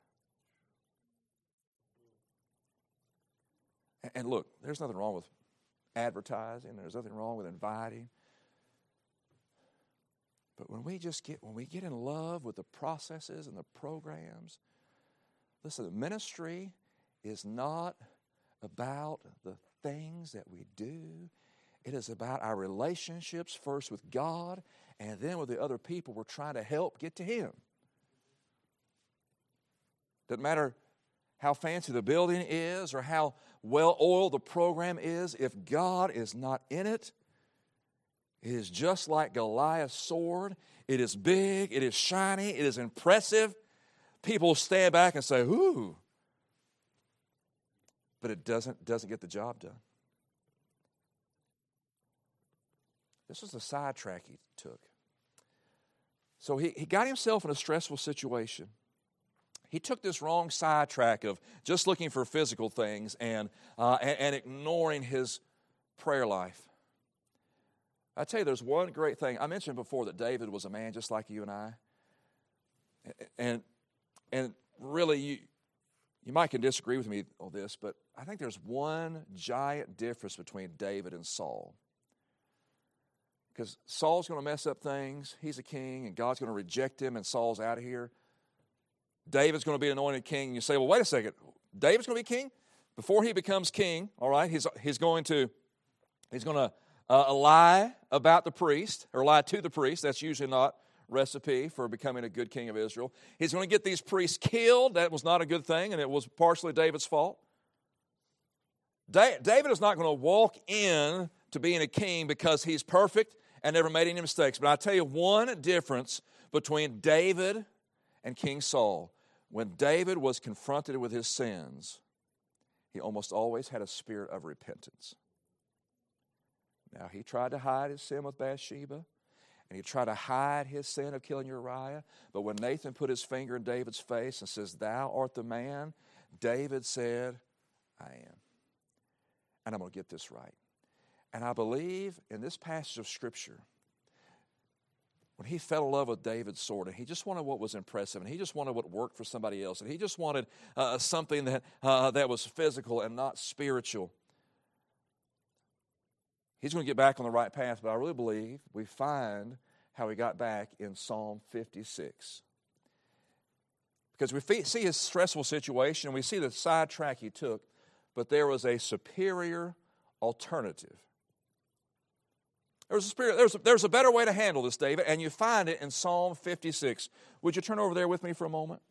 And 4.16 4.28
look, 4.28 4.48
there's 4.62 4.80
nothing 4.80 4.98
wrong 4.98 5.13
with 5.13 5.28
advertising, 5.96 6.76
there's 6.76 6.96
nothing 6.96 7.13
wrong 7.13 7.38
with 7.38 7.48
inviting. 7.48 8.10
But 10.58 10.70
when 10.70 10.84
we 10.84 11.00
just 11.00 11.24
get 11.24 11.39
when 11.42 11.56
we 11.56 11.66
get 11.66 11.84
in 11.84 11.94
love 11.94 12.44
with 12.46 12.56
the 12.56 12.63
processes 12.63 13.48
and 13.48 13.58
the 13.58 13.66
programs, 13.80 14.60
listen, 15.63 15.86
the 15.86 15.92
ministry 15.92 16.74
is 17.24 17.44
not 17.44 17.96
about 18.62 19.22
the 19.44 19.56
things 19.82 20.32
that 20.34 20.50
we 20.50 20.66
do. 20.76 21.30
It 21.84 21.94
is 21.94 22.10
about 22.10 22.42
our 22.42 22.56
relationships 22.56 23.58
first 23.62 23.92
with 23.92 24.10
God 24.10 24.63
and 25.00 25.20
then 25.20 25.38
with 25.38 25.50
the 25.50 25.62
other 25.62 25.78
people 25.78 26.13
we're 26.13 26.24
trying 26.24 26.54
to 26.54 26.63
help 26.63 27.00
get 27.00 27.16
to 27.18 27.24
Him. 27.24 27.52
Doesn't 30.30 30.42
matter 30.42 30.76
how 31.38 31.54
fancy 31.54 31.91
the 31.91 32.02
building 32.02 32.46
is 32.48 32.93
or 32.93 33.02
how 33.02 33.36
well 33.62 33.98
oiled 34.02 34.34
the 34.34 34.39
program 34.39 35.00
is, 35.02 35.36
if 35.36 35.54
God 35.65 36.12
is 36.12 36.36
not 36.36 36.62
in 36.69 36.88
it, 36.88 37.12
it 38.41 38.52
is 38.52 38.69
just 38.69 39.08
like 39.08 39.34
Goliath's 39.34 39.96
sword. 39.96 40.56
It 40.88 41.00
is 41.00 41.15
big, 41.15 41.72
it 41.72 41.82
is 41.82 41.93
shiny, 41.93 42.50
it 42.50 42.65
is 42.65 42.78
impressive. 42.78 43.56
People 44.22 44.54
stand 44.56 44.91
back 44.91 45.15
and 45.15 45.24
say, 45.24 45.41
Ooh. 45.41 45.96
But 48.22 48.32
it 48.32 48.46
doesn't, 48.46 48.84
doesn't 48.86 49.10
get 49.10 49.22
the 49.22 49.28
job 49.28 49.60
done. 49.60 49.80
This 53.28 53.41
was 53.41 53.52
the 53.52 53.60
sidetrack 53.60 54.24
he 54.28 54.38
took. 54.58 54.80
So 56.39 56.58
he, 56.58 56.74
he 56.76 56.86
got 56.86 57.08
himself 57.08 57.46
in 57.46 57.52
a 57.52 57.56
stressful 57.56 57.98
situation 57.98 58.67
he 59.74 59.80
took 59.80 60.04
this 60.04 60.22
wrong 60.22 60.52
sidetrack 60.52 61.24
of 61.24 61.42
just 61.64 61.88
looking 61.88 62.12
for 62.12 62.26
physical 62.26 62.70
things 62.70 63.16
and, 63.20 63.50
uh, 63.80 63.98
and, 64.04 64.20
and 64.20 64.36
ignoring 64.36 65.02
his 65.02 65.40
prayer 65.98 66.28
life. 66.28 66.62
I 68.16 68.24
tell 68.24 68.42
you, 68.42 68.44
there's 68.44 68.62
one 68.62 68.92
great 68.92 69.18
thing. 69.18 69.40
I 69.42 69.48
mentioned 69.48 69.76
before 69.76 70.06
that 70.06 70.16
David 70.16 70.50
was 70.50 70.66
a 70.66 70.70
man 70.70 70.94
just 70.94 71.10
like 71.10 71.28
you 71.28 71.42
and 71.42 71.50
I. 71.50 71.74
And, 73.40 73.64
and 74.32 74.54
really, 74.80 75.20
you, 75.20 75.38
you 76.24 76.34
might 76.34 76.52
can 76.52 76.62
disagree 76.62 76.98
with 76.98 77.08
me 77.08 77.24
on 77.40 77.50
this, 77.52 77.76
but 77.76 77.96
I 78.16 78.26
think 78.26 78.40
there's 78.40 78.60
one 78.64 79.26
giant 79.34 79.98
difference 79.98 80.36
between 80.36 80.70
David 80.78 81.14
and 81.14 81.26
Saul. 81.26 81.74
Because 83.52 83.76
Saul's 83.88 84.28
going 84.28 84.40
to 84.40 84.46
mess 84.46 84.68
up 84.68 84.82
things. 84.82 85.36
He's 85.42 85.58
a 85.58 85.64
king, 85.64 86.06
and 86.06 86.16
God's 86.16 86.40
going 86.40 86.52
to 86.52 86.54
reject 86.54 87.02
him, 87.02 87.16
and 87.16 87.26
Saul's 87.26 87.60
out 87.60 87.80
of 87.80 87.84
here. 87.84 88.12
David's 89.30 89.64
going 89.64 89.76
to 89.76 89.80
be 89.80 89.90
anointed 89.90 90.26
king. 90.26 90.54
You 90.56 90.62
say, 90.62 90.78
well, 90.78 90.88
wait 90.88 91.02
a 91.02 91.06
second. 91.06 91.34
David's 91.78 92.08
going 92.08 92.18
to 92.18 92.30
be 92.30 92.36
king? 92.36 92.52
Before 92.96 93.24
he 93.24 93.34
becomes 93.34 93.72
king, 93.72 94.10
all 94.20 94.30
right, 94.30 94.50
he's, 94.50 94.68
he's 94.82 94.98
going 94.98 95.24
to, 95.26 95.50
he's 96.32 96.44
going 96.44 96.58
to 96.58 96.72
uh, 97.10 97.34
lie 97.34 97.96
about 98.12 98.46
the 98.46 98.52
priest 98.52 99.08
or 99.14 99.26
lie 99.26 99.42
to 99.42 99.62
the 99.62 99.70
priest. 99.70 100.04
That's 100.04 100.22
usually 100.22 100.50
not 100.50 100.76
recipe 101.10 101.70
for 101.70 101.88
becoming 101.88 102.24
a 102.24 102.30
good 102.30 102.52
king 102.52 102.70
of 102.70 102.78
Israel. 102.78 103.12
He's 103.40 103.54
going 103.54 103.68
to 103.68 103.70
get 103.70 103.84
these 103.84 104.02
priests 104.02 104.38
killed. 104.38 104.96
That 104.96 105.12
was 105.12 105.24
not 105.24 105.42
a 105.42 105.46
good 105.46 105.66
thing, 105.66 105.94
and 105.94 106.02
it 106.02 106.10
was 106.10 106.28
partially 106.28 106.74
David's 106.74 107.06
fault. 107.06 107.40
David 109.10 109.72
is 109.72 109.82
not 109.82 109.96
going 109.96 110.08
to 110.08 110.22
walk 110.22 110.58
in 110.68 111.30
to 111.52 111.60
being 111.60 111.82
a 111.82 111.88
king 111.88 112.26
because 112.26 112.64
he's 112.64 112.84
perfect 112.84 113.36
and 113.64 113.74
never 113.74 113.90
made 113.90 114.08
any 114.08 114.22
mistakes. 114.22 114.58
But 114.58 114.70
I 114.70 114.76
tell 114.76 114.94
you 114.94 115.04
one 115.04 115.62
difference 115.62 116.22
between 116.52 117.00
David 117.00 117.66
and 118.24 118.36
King 118.36 118.62
Saul. 118.62 119.12
When 119.50 119.70
David 119.78 120.18
was 120.18 120.40
confronted 120.40 120.98
with 120.98 121.12
his 121.12 121.28
sins, 121.28 122.00
he 122.92 123.00
almost 123.00 123.32
always 123.32 123.70
had 123.70 123.82
a 123.82 123.88
spirit 123.88 124.30
of 124.32 124.46
repentance. 124.46 125.16
Now, 126.92 127.10
he 127.12 127.24
tried 127.24 127.52
to 127.52 127.58
hide 127.58 127.92
his 127.92 128.02
sin 128.02 128.24
with 128.24 128.38
Bathsheba, 128.38 129.06
and 129.70 129.76
he 129.76 129.82
tried 129.82 130.06
to 130.06 130.14
hide 130.14 130.68
his 130.68 130.88
sin 130.88 131.14
of 131.14 131.24
killing 131.24 131.48
Uriah. 131.48 132.04
But 132.34 132.42
when 132.42 132.56
Nathan 132.58 132.94
put 132.94 133.10
his 133.10 133.24
finger 133.24 133.56
in 133.56 133.64
David's 133.64 134.00
face 134.00 134.42
and 134.42 134.50
says, 134.50 134.76
Thou 134.76 135.12
art 135.16 135.34
the 135.34 135.44
man, 135.44 135.94
David 136.40 136.86
said, 136.86 137.40
I 138.00 138.06
am. 138.06 138.36
And 139.66 139.74
I'm 139.74 139.80
going 139.80 139.92
to 139.92 139.98
get 139.98 140.10
this 140.10 140.32
right. 140.32 140.54
And 141.34 141.44
I 141.44 141.54
believe 141.54 142.20
in 142.30 142.42
this 142.42 142.58
passage 142.58 143.00
of 143.00 143.08
Scripture, 143.08 143.60
when 145.38 145.48
he 145.48 145.58
fell 145.58 145.86
in 145.86 145.91
love 145.91 146.08
with 146.08 146.22
David's 146.22 146.62
sword 146.62 146.88
and 146.88 146.96
he 146.96 147.06
just 147.06 147.26
wanted 147.26 147.43
what 147.43 147.60
was 147.60 147.76
impressive 147.76 148.22
and 148.22 148.30
he 148.30 148.38
just 148.38 148.56
wanted 148.56 148.74
what 148.74 148.89
worked 148.91 149.17
for 149.17 149.24
somebody 149.24 149.63
else 149.63 149.82
and 149.82 149.89
he 149.89 149.98
just 149.98 150.19
wanted 150.19 150.46
uh, 150.78 150.98
something 150.98 151.46
that, 151.46 151.63
uh, 151.82 152.12
that 152.12 152.30
was 152.30 152.46
physical 152.46 153.02
and 153.02 153.15
not 153.15 153.39
spiritual. 153.39 154.12
He's 156.62 156.74
going 156.74 156.86
to 156.86 156.89
get 156.89 156.98
back 156.98 157.19
on 157.19 157.26
the 157.26 157.32
right 157.32 157.52
path, 157.52 157.80
but 157.84 157.89
I 157.89 157.96
really 157.96 158.13
believe 158.13 158.60
we 158.74 158.86
find 158.86 159.58
how 159.93 160.08
he 160.10 160.15
got 160.15 160.38
back 160.38 160.69
in 160.80 160.96
Psalm 160.96 161.41
56. 161.50 162.41
Because 164.17 164.32
we 164.32 164.63
see 164.63 164.84
his 164.84 164.96
stressful 164.96 165.43
situation 165.43 166.08
and 166.08 166.15
we 166.15 166.22
see 166.22 166.39
the 166.39 166.52
sidetrack 166.52 167.19
he 167.19 167.30
took, 167.30 167.63
but 168.15 168.30
there 168.30 168.48
was 168.48 168.63
a 168.63 168.78
superior 168.78 169.76
alternative. 170.22 170.98
There's 172.93 173.06
a, 173.06 173.10
spirit, 173.10 173.38
there's, 173.38 173.56
a, 173.56 173.58
there's 173.58 173.84
a 173.84 173.89
better 173.89 174.12
way 174.12 174.23
to 174.23 174.32
handle 174.32 174.62
this, 174.62 174.77
David, 174.77 175.06
and 175.08 175.19
you 175.19 175.32
find 175.32 175.67
it 175.67 175.82
in 175.82 175.89
Psalm 175.89 176.36
56. 176.36 177.10
Would 177.41 177.56
you 177.56 177.62
turn 177.63 177.79
over 177.79 177.95
there 177.95 178.08
with 178.08 178.21
me 178.21 178.34
for 178.34 178.45
a 178.45 178.49
moment? 178.49 178.84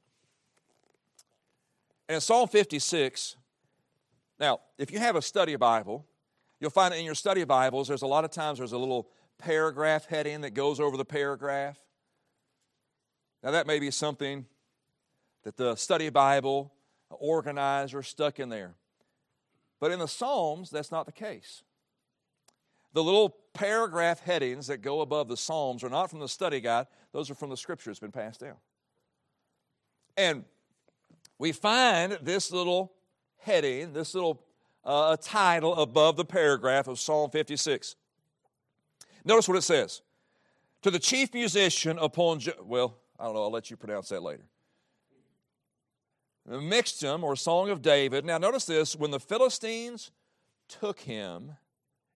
And 2.08 2.16
in 2.16 2.20
Psalm 2.20 2.48
56, 2.48 3.36
now, 4.40 4.58
if 4.76 4.90
you 4.90 4.98
have 4.98 5.14
a 5.14 5.22
study 5.22 5.54
Bible, 5.54 6.04
you'll 6.58 6.70
find 6.70 6.92
in 6.92 7.04
your 7.04 7.14
study 7.14 7.44
Bibles, 7.44 7.86
there's 7.86 8.02
a 8.02 8.08
lot 8.08 8.24
of 8.24 8.32
times 8.32 8.58
there's 8.58 8.72
a 8.72 8.78
little 8.78 9.08
paragraph 9.38 10.06
heading 10.06 10.40
that 10.40 10.50
goes 10.50 10.80
over 10.80 10.96
the 10.96 11.04
paragraph. 11.04 11.78
Now, 13.44 13.52
that 13.52 13.68
may 13.68 13.78
be 13.78 13.92
something 13.92 14.46
that 15.44 15.56
the 15.56 15.76
study 15.76 16.08
Bible 16.08 16.72
organizer 17.08 18.02
stuck 18.02 18.40
in 18.40 18.48
there. 18.48 18.74
But 19.78 19.92
in 19.92 20.00
the 20.00 20.08
Psalms, 20.08 20.70
that's 20.70 20.90
not 20.90 21.06
the 21.06 21.12
case. 21.12 21.62
The 22.94 23.04
little 23.04 23.36
paragraph 23.54 24.20
headings 24.20 24.66
that 24.66 24.78
go 24.78 25.00
above 25.00 25.28
the 25.28 25.36
Psalms 25.36 25.84
are 25.84 25.90
not 25.90 26.10
from 26.10 26.20
the 26.20 26.28
study 26.28 26.60
guide, 26.60 26.86
those 27.12 27.30
are 27.30 27.34
from 27.34 27.50
the 27.50 27.56
scripture 27.56 27.90
that's 27.90 28.00
been 28.00 28.12
passed 28.12 28.40
down. 28.40 28.56
And 30.16 30.44
we 31.38 31.52
find 31.52 32.18
this 32.22 32.52
little 32.52 32.92
heading, 33.38 33.92
this 33.92 34.14
little 34.14 34.42
uh, 34.84 35.16
title 35.16 35.74
above 35.76 36.16
the 36.16 36.24
paragraph 36.24 36.88
of 36.88 36.98
Psalm 36.98 37.30
56. 37.30 37.96
Notice 39.24 39.48
what 39.48 39.56
it 39.56 39.62
says 39.62 40.02
To 40.82 40.90
the 40.90 40.98
chief 40.98 41.32
musician 41.34 41.98
upon, 41.98 42.40
well, 42.64 42.98
I 43.18 43.24
don't 43.24 43.34
know, 43.34 43.42
I'll 43.42 43.50
let 43.50 43.70
you 43.70 43.76
pronounce 43.76 44.08
that 44.10 44.22
later. 44.22 44.44
The 46.44 46.56
Michtam 46.56 47.22
or 47.22 47.36
Song 47.36 47.70
of 47.70 47.82
David. 47.82 48.24
Now, 48.24 48.38
notice 48.38 48.64
this 48.64 48.96
when 48.96 49.12
the 49.12 49.20
Philistines 49.20 50.10
took 50.68 51.00
him 51.00 51.52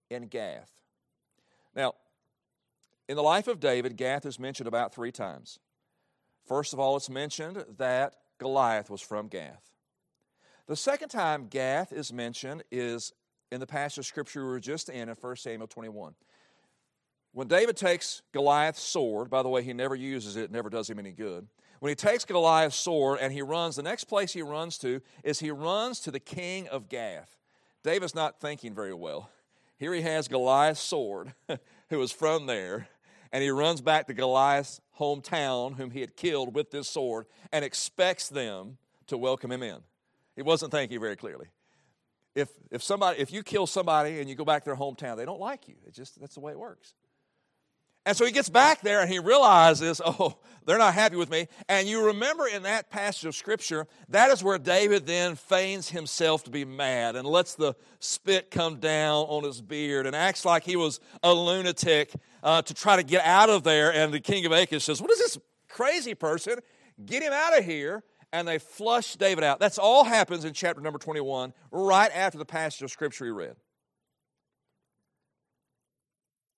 in 0.09 0.27
Gath. 0.27 0.76
Now, 1.77 1.93
in 3.07 3.15
the 3.15 3.23
life 3.23 3.47
of 3.47 3.59
David, 3.59 3.95
Gath 3.95 4.25
is 4.25 4.39
mentioned 4.39 4.67
about 4.67 4.93
three 4.93 5.11
times. 5.11 5.59
First 6.47 6.73
of 6.73 6.79
all, 6.79 6.97
it's 6.97 7.09
mentioned 7.09 7.63
that 7.77 8.15
Goliath 8.39 8.89
was 8.89 9.01
from 9.01 9.27
Gath. 9.27 9.71
The 10.65 10.75
second 10.75 11.09
time 11.09 11.47
Gath 11.47 11.93
is 11.93 12.11
mentioned 12.11 12.63
is 12.71 13.13
in 13.51 13.59
the 13.59 13.67
passage 13.67 13.99
of 13.99 14.05
scripture 14.05 14.43
we 14.43 14.49
were 14.49 14.59
just 14.59 14.89
in 14.89 15.07
in 15.07 15.15
1 15.15 15.35
Samuel 15.37 15.67
21. 15.67 16.15
When 17.31 17.47
David 17.47 17.77
takes 17.77 18.23
Goliath's 18.33 18.81
sword, 18.81 19.29
by 19.29 19.43
the 19.43 19.49
way, 19.49 19.61
he 19.61 19.71
never 19.71 19.95
uses 19.95 20.35
it, 20.35 20.45
it 20.45 20.51
never 20.51 20.69
does 20.69 20.89
him 20.89 20.97
any 20.97 21.11
good. 21.11 21.47
When 21.79 21.91
he 21.91 21.95
takes 21.95 22.25
Goliath's 22.25 22.75
sword 22.75 23.19
and 23.21 23.31
he 23.31 23.43
runs, 23.43 23.75
the 23.75 23.83
next 23.83 24.05
place 24.05 24.33
he 24.33 24.41
runs 24.41 24.79
to 24.79 25.01
is 25.23 25.39
he 25.39 25.51
runs 25.51 25.99
to 26.01 26.11
the 26.11 26.19
king 26.19 26.67
of 26.69 26.89
Gath. 26.89 27.37
David's 27.83 28.15
not 28.15 28.41
thinking 28.41 28.73
very 28.73 28.93
well. 28.93 29.29
Here 29.77 29.93
he 29.93 30.01
has 30.01 30.27
Goliath's 30.27 30.81
sword, 30.81 31.33
who 31.89 31.99
was 31.99 32.11
from 32.11 32.45
there, 32.47 32.87
and 33.31 33.43
he 33.43 33.49
runs 33.49 33.81
back 33.81 34.07
to 34.07 34.13
Goliath's 34.13 34.81
hometown, 34.99 35.75
whom 35.77 35.91
he 35.91 36.01
had 36.01 36.15
killed 36.15 36.55
with 36.55 36.71
this 36.71 36.89
sword, 36.89 37.25
and 37.51 37.63
expects 37.63 38.29
them 38.29 38.77
to 39.07 39.17
welcome 39.17 39.51
him 39.51 39.63
in. 39.63 39.77
He 40.35 40.41
wasn't 40.41 40.71
thinking 40.71 40.99
very 40.99 41.15
clearly. 41.15 41.47
If, 42.35 42.49
if, 42.71 42.83
somebody, 42.83 43.19
if 43.19 43.31
you 43.31 43.41
kill 43.41 43.65
somebody 43.65 44.19
and 44.19 44.29
you 44.29 44.35
go 44.35 44.45
back 44.45 44.63
to 44.63 44.69
their 44.69 44.77
hometown, 44.77 45.17
they 45.17 45.25
don't 45.25 45.39
like 45.39 45.67
you. 45.67 45.75
It's 45.85 45.97
just 45.97 46.19
that's 46.19 46.35
the 46.35 46.39
way 46.39 46.51
it 46.51 46.59
works. 46.59 46.93
And 48.07 48.15
so 48.15 48.23
he 48.23 48.31
gets 48.31 48.47
back 48.47 48.79
there 48.79 49.01
and 49.01 49.11
he 49.11 49.19
realizes, 49.19 49.99
oh, 50.03 50.37
they're 50.65 50.77
not 50.77 50.93
happy 50.93 51.17
with 51.17 51.29
me. 51.29 51.49
And 51.67 51.89
you 51.89 52.05
remember 52.05 52.47
in 52.47 52.63
that 52.63 52.89
passage 52.89 53.25
of 53.25 53.35
Scripture, 53.35 53.85
that 54.07 54.29
is 54.31 54.41
where 54.41 54.57
David 54.57 55.05
then 55.05 55.35
feigns 55.35 55.89
himself 55.89 56.45
to 56.45 56.49
be 56.49 56.63
mad 56.63 57.17
and 57.17 57.27
lets 57.27 57.55
the 57.55 57.75
spit 57.99 58.49
come 58.49 58.77
down 58.77 59.25
on 59.25 59.43
his 59.43 59.61
beard 59.61 60.07
and 60.07 60.15
acts 60.15 60.45
like 60.45 60.63
he 60.63 60.77
was 60.77 61.01
a 61.21 61.33
lunatic 61.33 62.13
uh, 62.43 62.61
to 62.61 62.73
try 62.73 62.95
to 62.95 63.03
get 63.03 63.25
out 63.25 63.49
of 63.49 63.63
there. 63.63 63.91
And 63.91 64.13
the 64.13 64.21
king 64.21 64.45
of 64.45 64.53
Achish 64.53 64.85
says, 64.85 65.01
What 65.01 65.11
is 65.11 65.19
this 65.19 65.37
crazy 65.67 66.15
person? 66.15 66.59
Get 67.05 67.21
him 67.21 67.33
out 67.33 67.57
of 67.57 67.65
here. 67.65 68.03
And 68.31 68.47
they 68.47 68.57
flush 68.57 69.17
David 69.17 69.43
out. 69.43 69.59
That's 69.59 69.77
all 69.77 70.05
happens 70.05 70.45
in 70.45 70.53
chapter 70.53 70.81
number 70.81 70.99
21, 70.99 71.53
right 71.71 72.11
after 72.13 72.37
the 72.37 72.45
passage 72.45 72.83
of 72.83 72.91
Scripture 72.91 73.25
we 73.25 73.31
read. 73.31 73.55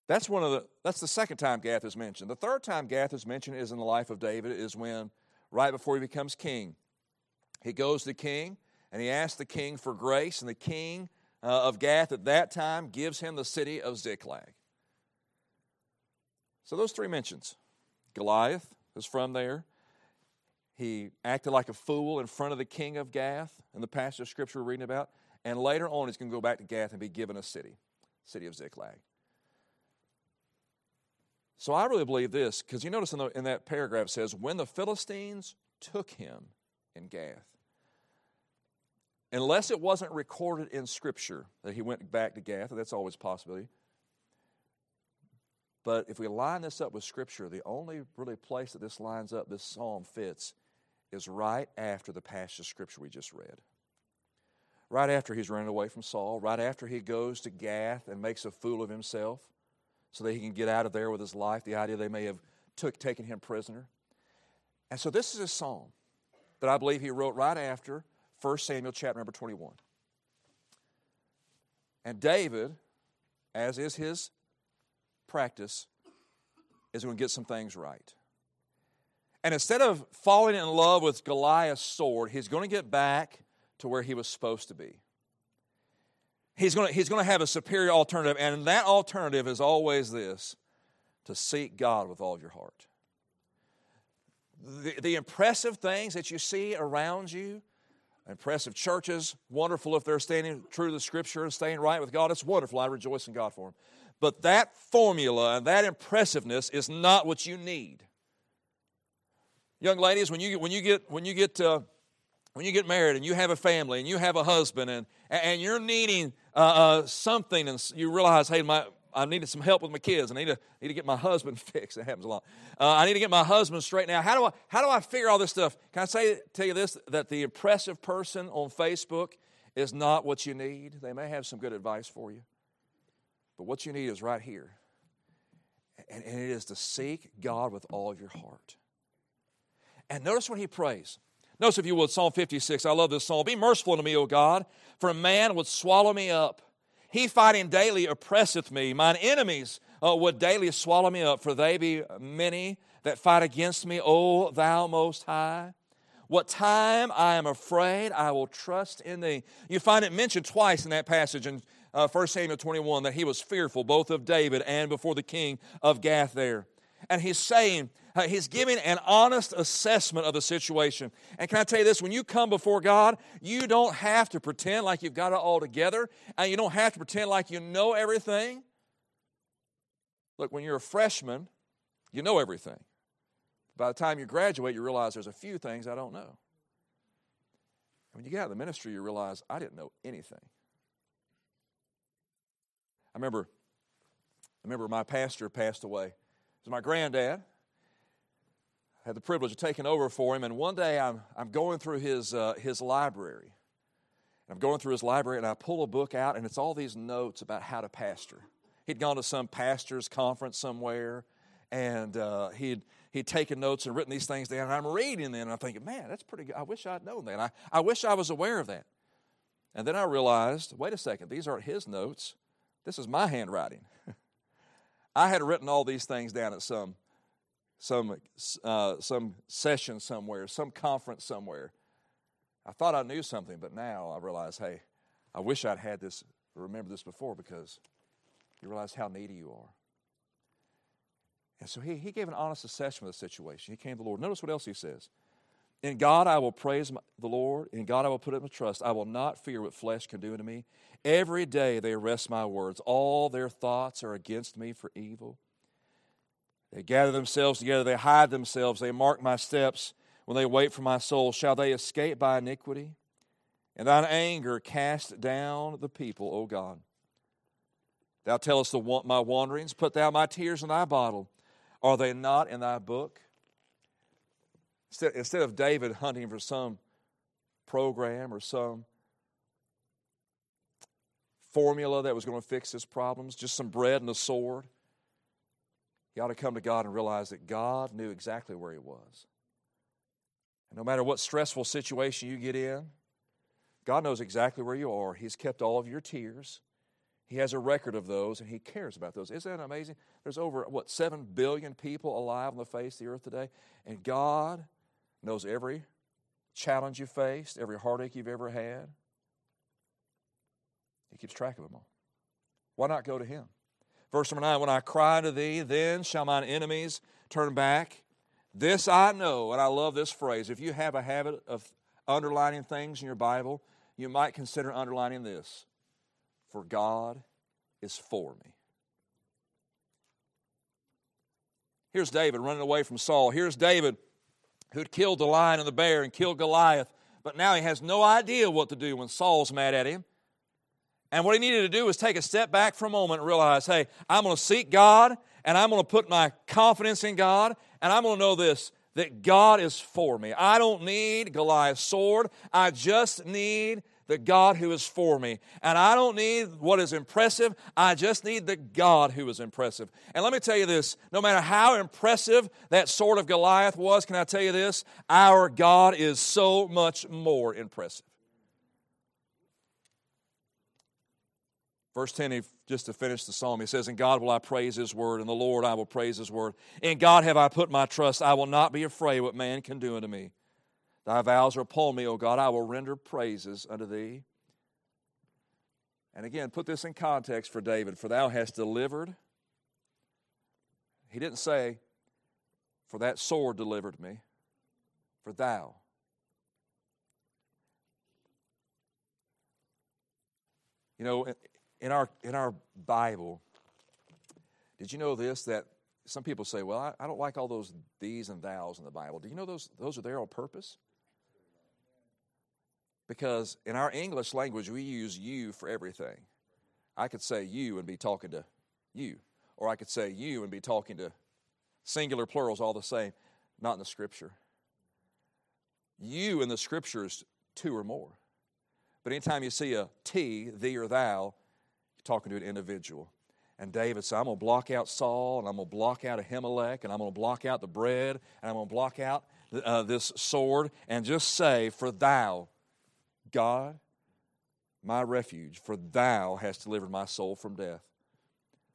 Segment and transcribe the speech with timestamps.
[0.09, 2.31] That's one of the that's the second time Gath is mentioned.
[2.31, 5.11] The third time Gath is mentioned is in the life of David, is when
[5.51, 6.75] right before he becomes king.
[7.63, 8.57] He goes to the king
[8.91, 11.09] and he asks the king for grace, and the king
[11.43, 14.53] uh, of Gath at that time gives him the city of Ziklag.
[16.63, 17.55] So those three mentions.
[18.15, 19.63] Goliath is from there.
[20.75, 24.21] He acted like a fool in front of the king of Gath in the passage
[24.21, 25.11] of scripture we're reading about.
[25.45, 27.77] And later on, he's going to go back to Gath and be given a city,
[28.25, 28.97] city of Ziklag.
[31.59, 34.33] So I really believe this, because you notice in, the, in that paragraph it says,
[34.33, 36.45] when the Philistines took him
[36.95, 37.45] in Gath,
[39.33, 43.67] unless it wasn't recorded in Scripture that he went back to Gath, that's always possibility.
[45.83, 49.33] But if we line this up with Scripture, the only really place that this lines
[49.33, 50.53] up, this psalm fits,
[51.11, 53.55] is right after the passage of Scripture we just read.
[54.89, 58.45] Right after he's running away from Saul, right after he goes to Gath and makes
[58.45, 59.41] a fool of himself
[60.11, 61.63] so that he can get out of there with his life.
[61.63, 62.39] The idea they may have
[62.75, 63.87] took, taken him prisoner.
[64.89, 65.87] And so this is a psalm
[66.61, 68.03] that I believe he wrote right after
[68.41, 69.73] 1 Samuel chapter number 21.
[72.05, 72.75] And David,
[73.53, 74.31] as is his
[75.27, 75.87] practice,
[76.93, 78.13] is going to get some things right.
[79.43, 83.39] And instead of falling in love with Goliath's sword, he's going to get back
[83.79, 84.95] to where he was supposed to be
[86.59, 90.55] he's going he's to have a superior alternative, and that alternative is always this
[91.25, 92.87] to seek God with all your heart.
[94.83, 97.61] The, the impressive things that you see around you,
[98.29, 102.29] impressive churches, wonderful if they're standing true to the scripture and staying right with God.
[102.29, 102.77] It's wonderful.
[102.79, 103.75] I rejoice in God for them.
[104.19, 108.03] But that formula and that impressiveness is not what you need.
[109.79, 111.79] Young ladies, when you, when you get, when you get, uh,
[112.53, 115.05] when you get married and you have a family and you have a husband and,
[115.29, 119.81] and you're needing uh, uh, something and you realize, hey, my, I needed some help
[119.81, 120.31] with my kids.
[120.31, 121.97] I need to, need to get my husband fixed.
[121.97, 122.43] That happens a lot.
[122.79, 124.21] Uh, I need to get my husband straight now.
[124.21, 125.77] How do I how do I figure all this stuff?
[125.93, 129.33] Can I say tell you this that the impressive person on Facebook
[129.75, 130.97] is not what you need.
[131.01, 132.41] They may have some good advice for you,
[133.57, 134.71] but what you need is right here,
[136.09, 138.77] and, and it is to seek God with all of your heart.
[140.09, 141.19] And notice when he prays.
[141.59, 142.85] Notice, if you would, Psalm 56.
[142.85, 143.45] I love this psalm.
[143.45, 144.65] Be merciful to me, O God,
[144.99, 146.61] for a man would swallow me up.
[147.11, 148.93] He fighting daily oppresseth me.
[148.93, 153.85] Mine enemies uh, would daily swallow me up, for they be many that fight against
[153.85, 155.73] me, O thou most high.
[156.27, 159.43] What time I am afraid, I will trust in thee.
[159.67, 163.23] You find it mentioned twice in that passage in uh, 1 Samuel 21 that he
[163.23, 166.67] was fearful both of David and before the king of Gath there.
[167.09, 171.11] And he's saying, uh, he's giving an honest assessment of the situation.
[171.37, 172.01] And can I tell you this?
[172.01, 175.59] When you come before God, you don't have to pretend like you've got it all
[175.59, 178.63] together, and you don't have to pretend like you know everything.
[180.37, 181.47] Look, when you're a freshman,
[182.11, 182.79] you know everything.
[183.77, 186.37] By the time you graduate, you realize there's a few things I don't know.
[188.11, 190.39] When you get out of the ministry, you realize I didn't know anything.
[193.13, 193.47] I remember,
[194.43, 196.13] I remember my pastor passed away.
[196.65, 197.41] Was my granddad
[199.05, 200.43] I had the privilege of taking over for him.
[200.43, 203.53] And one day I'm, I'm going through his, uh, his library.
[204.49, 206.95] I'm going through his library and I pull a book out, and it's all these
[206.95, 208.41] notes about how to pastor.
[208.85, 211.23] He'd gone to some pastor's conference somewhere,
[211.71, 214.63] and uh, he'd, he'd taken notes and written these things down.
[214.63, 216.55] And I'm reading them, and I'm thinking, man, that's pretty good.
[216.55, 217.39] I wish I'd known that.
[217.39, 218.85] I, I wish I was aware of that.
[219.75, 222.35] And then I realized, wait a second, these aren't his notes.
[222.85, 223.81] This is my handwriting.
[225.19, 226.95] I had written all these things down at some
[227.77, 228.17] some,
[228.63, 231.73] uh, some session somewhere, some conference somewhere.
[232.65, 234.81] I thought I knew something, but now I realize, hey,
[235.33, 236.23] I wish I'd had this,
[236.55, 237.79] remember this before because
[238.61, 239.69] you realize how needy you are.
[241.59, 243.73] And so he, he gave an honest assessment of the situation.
[243.73, 244.21] He came to the Lord.
[244.21, 245.09] Notice what else he says.
[245.81, 247.69] In God I will praise the Lord.
[247.71, 248.81] In God I will put up my trust.
[248.83, 250.65] I will not fear what flesh can do to me.
[251.05, 252.81] Every day they arrest my words.
[252.85, 255.37] All their thoughts are against me for evil.
[256.73, 259.93] They gather themselves together, they hide themselves, they mark my steps
[260.25, 261.31] when they wait for my soul.
[261.31, 262.91] Shall they escape by iniquity
[263.75, 266.79] In thine anger cast down the people, O God.
[268.25, 271.31] Thou tellest the, my wanderings, put thou my tears in thy bottle.
[271.81, 273.21] Are they not in thy book?
[274.91, 276.79] Instead, of David hunting for some
[277.67, 278.85] program or some
[281.51, 284.65] formula that was going to fix his problems, just some bread and a sword,
[286.13, 289.27] he ought to come to God and realize that God knew exactly where he was.
[290.71, 292.85] And no matter what stressful situation you get in,
[293.85, 295.13] God knows exactly where you are.
[295.13, 296.61] He's kept all of your tears.
[297.27, 299.29] He has a record of those and he cares about those.
[299.31, 299.95] Isn't that amazing?
[300.23, 303.49] There's over, what, 7 billion people alive on the face of the earth today.
[303.85, 304.63] And God
[305.23, 305.83] knows every
[306.53, 308.87] challenge you've faced, every heartache you've ever had.
[311.11, 311.87] He keeps track of them all.
[312.75, 313.45] Why not go to Him?
[314.11, 318.03] Verse number 9 When I cry to thee, then shall mine enemies turn back.
[318.53, 320.49] This I know, and I love this phrase.
[320.49, 321.71] If you have a habit of
[322.07, 323.61] underlining things in your Bible,
[323.95, 325.65] you might consider underlining this
[326.51, 327.21] For God
[327.81, 328.53] is for me.
[331.91, 333.31] Here's David running away from Saul.
[333.31, 333.97] Here's David
[334.73, 336.87] who'd killed the lion and the bear and killed Goliath,
[337.23, 340.03] but now he has no idea what to do when Saul's mad at him.
[341.11, 343.27] And what he needed to do was take a step back for a moment and
[343.27, 347.15] realize hey, I'm going to seek God and I'm going to put my confidence in
[347.15, 350.33] God and I'm going to know this that God is for me.
[350.33, 355.39] I don't need Goliath's sword, I just need the God who is for me.
[355.61, 359.89] And I don't need what is impressive, I just need the God who is impressive.
[360.13, 364.05] And let me tell you this no matter how impressive that sword of Goliath was,
[364.05, 364.83] can I tell you this?
[365.09, 368.05] Our God is so much more impressive.
[371.93, 374.95] Verse 10, just to finish the psalm, he says, In God will I praise his
[374.95, 376.53] word, and the Lord I will praise his word.
[376.81, 378.21] In God have I put my trust.
[378.21, 380.31] I will not be afraid what man can do unto me.
[381.09, 382.37] Thy vows are upon me, O God.
[382.37, 384.21] I will render praises unto thee.
[386.13, 387.97] And again, put this in context for David.
[387.97, 389.15] For thou hast delivered.
[391.09, 391.79] He didn't say,
[392.89, 394.19] For that sword delivered me.
[395.23, 395.77] For thou.
[400.99, 401.25] You know,
[401.81, 402.53] in our, in our
[402.85, 403.41] Bible,
[404.77, 405.41] did you know this?
[405.45, 405.65] That
[406.05, 408.91] some people say, Well, I, I don't like all those these and thous in the
[408.91, 409.17] Bible.
[409.17, 410.77] Do you know those, those are there on purpose?
[413.09, 416.15] Because in our English language, we use you for everything.
[416.95, 418.45] I could say you and be talking to
[418.93, 419.17] you,
[419.57, 421.11] or I could say you and be talking to
[421.83, 423.11] singular plurals all the same.
[423.59, 424.31] Not in the scripture.
[425.97, 428.11] You in the scripture is two or more.
[429.03, 431.33] But anytime you see a T, thee or thou,
[431.97, 433.09] you're talking to an individual.
[433.57, 436.19] And David said, I'm going to block out Saul, and I'm going to block out
[436.19, 439.25] Ahimelech, and I'm going to block out the bread, and I'm going to block out
[439.65, 442.49] uh, this sword, and just say, For thou
[443.31, 443.79] God,
[444.83, 447.83] my refuge, for thou hast delivered my soul from death.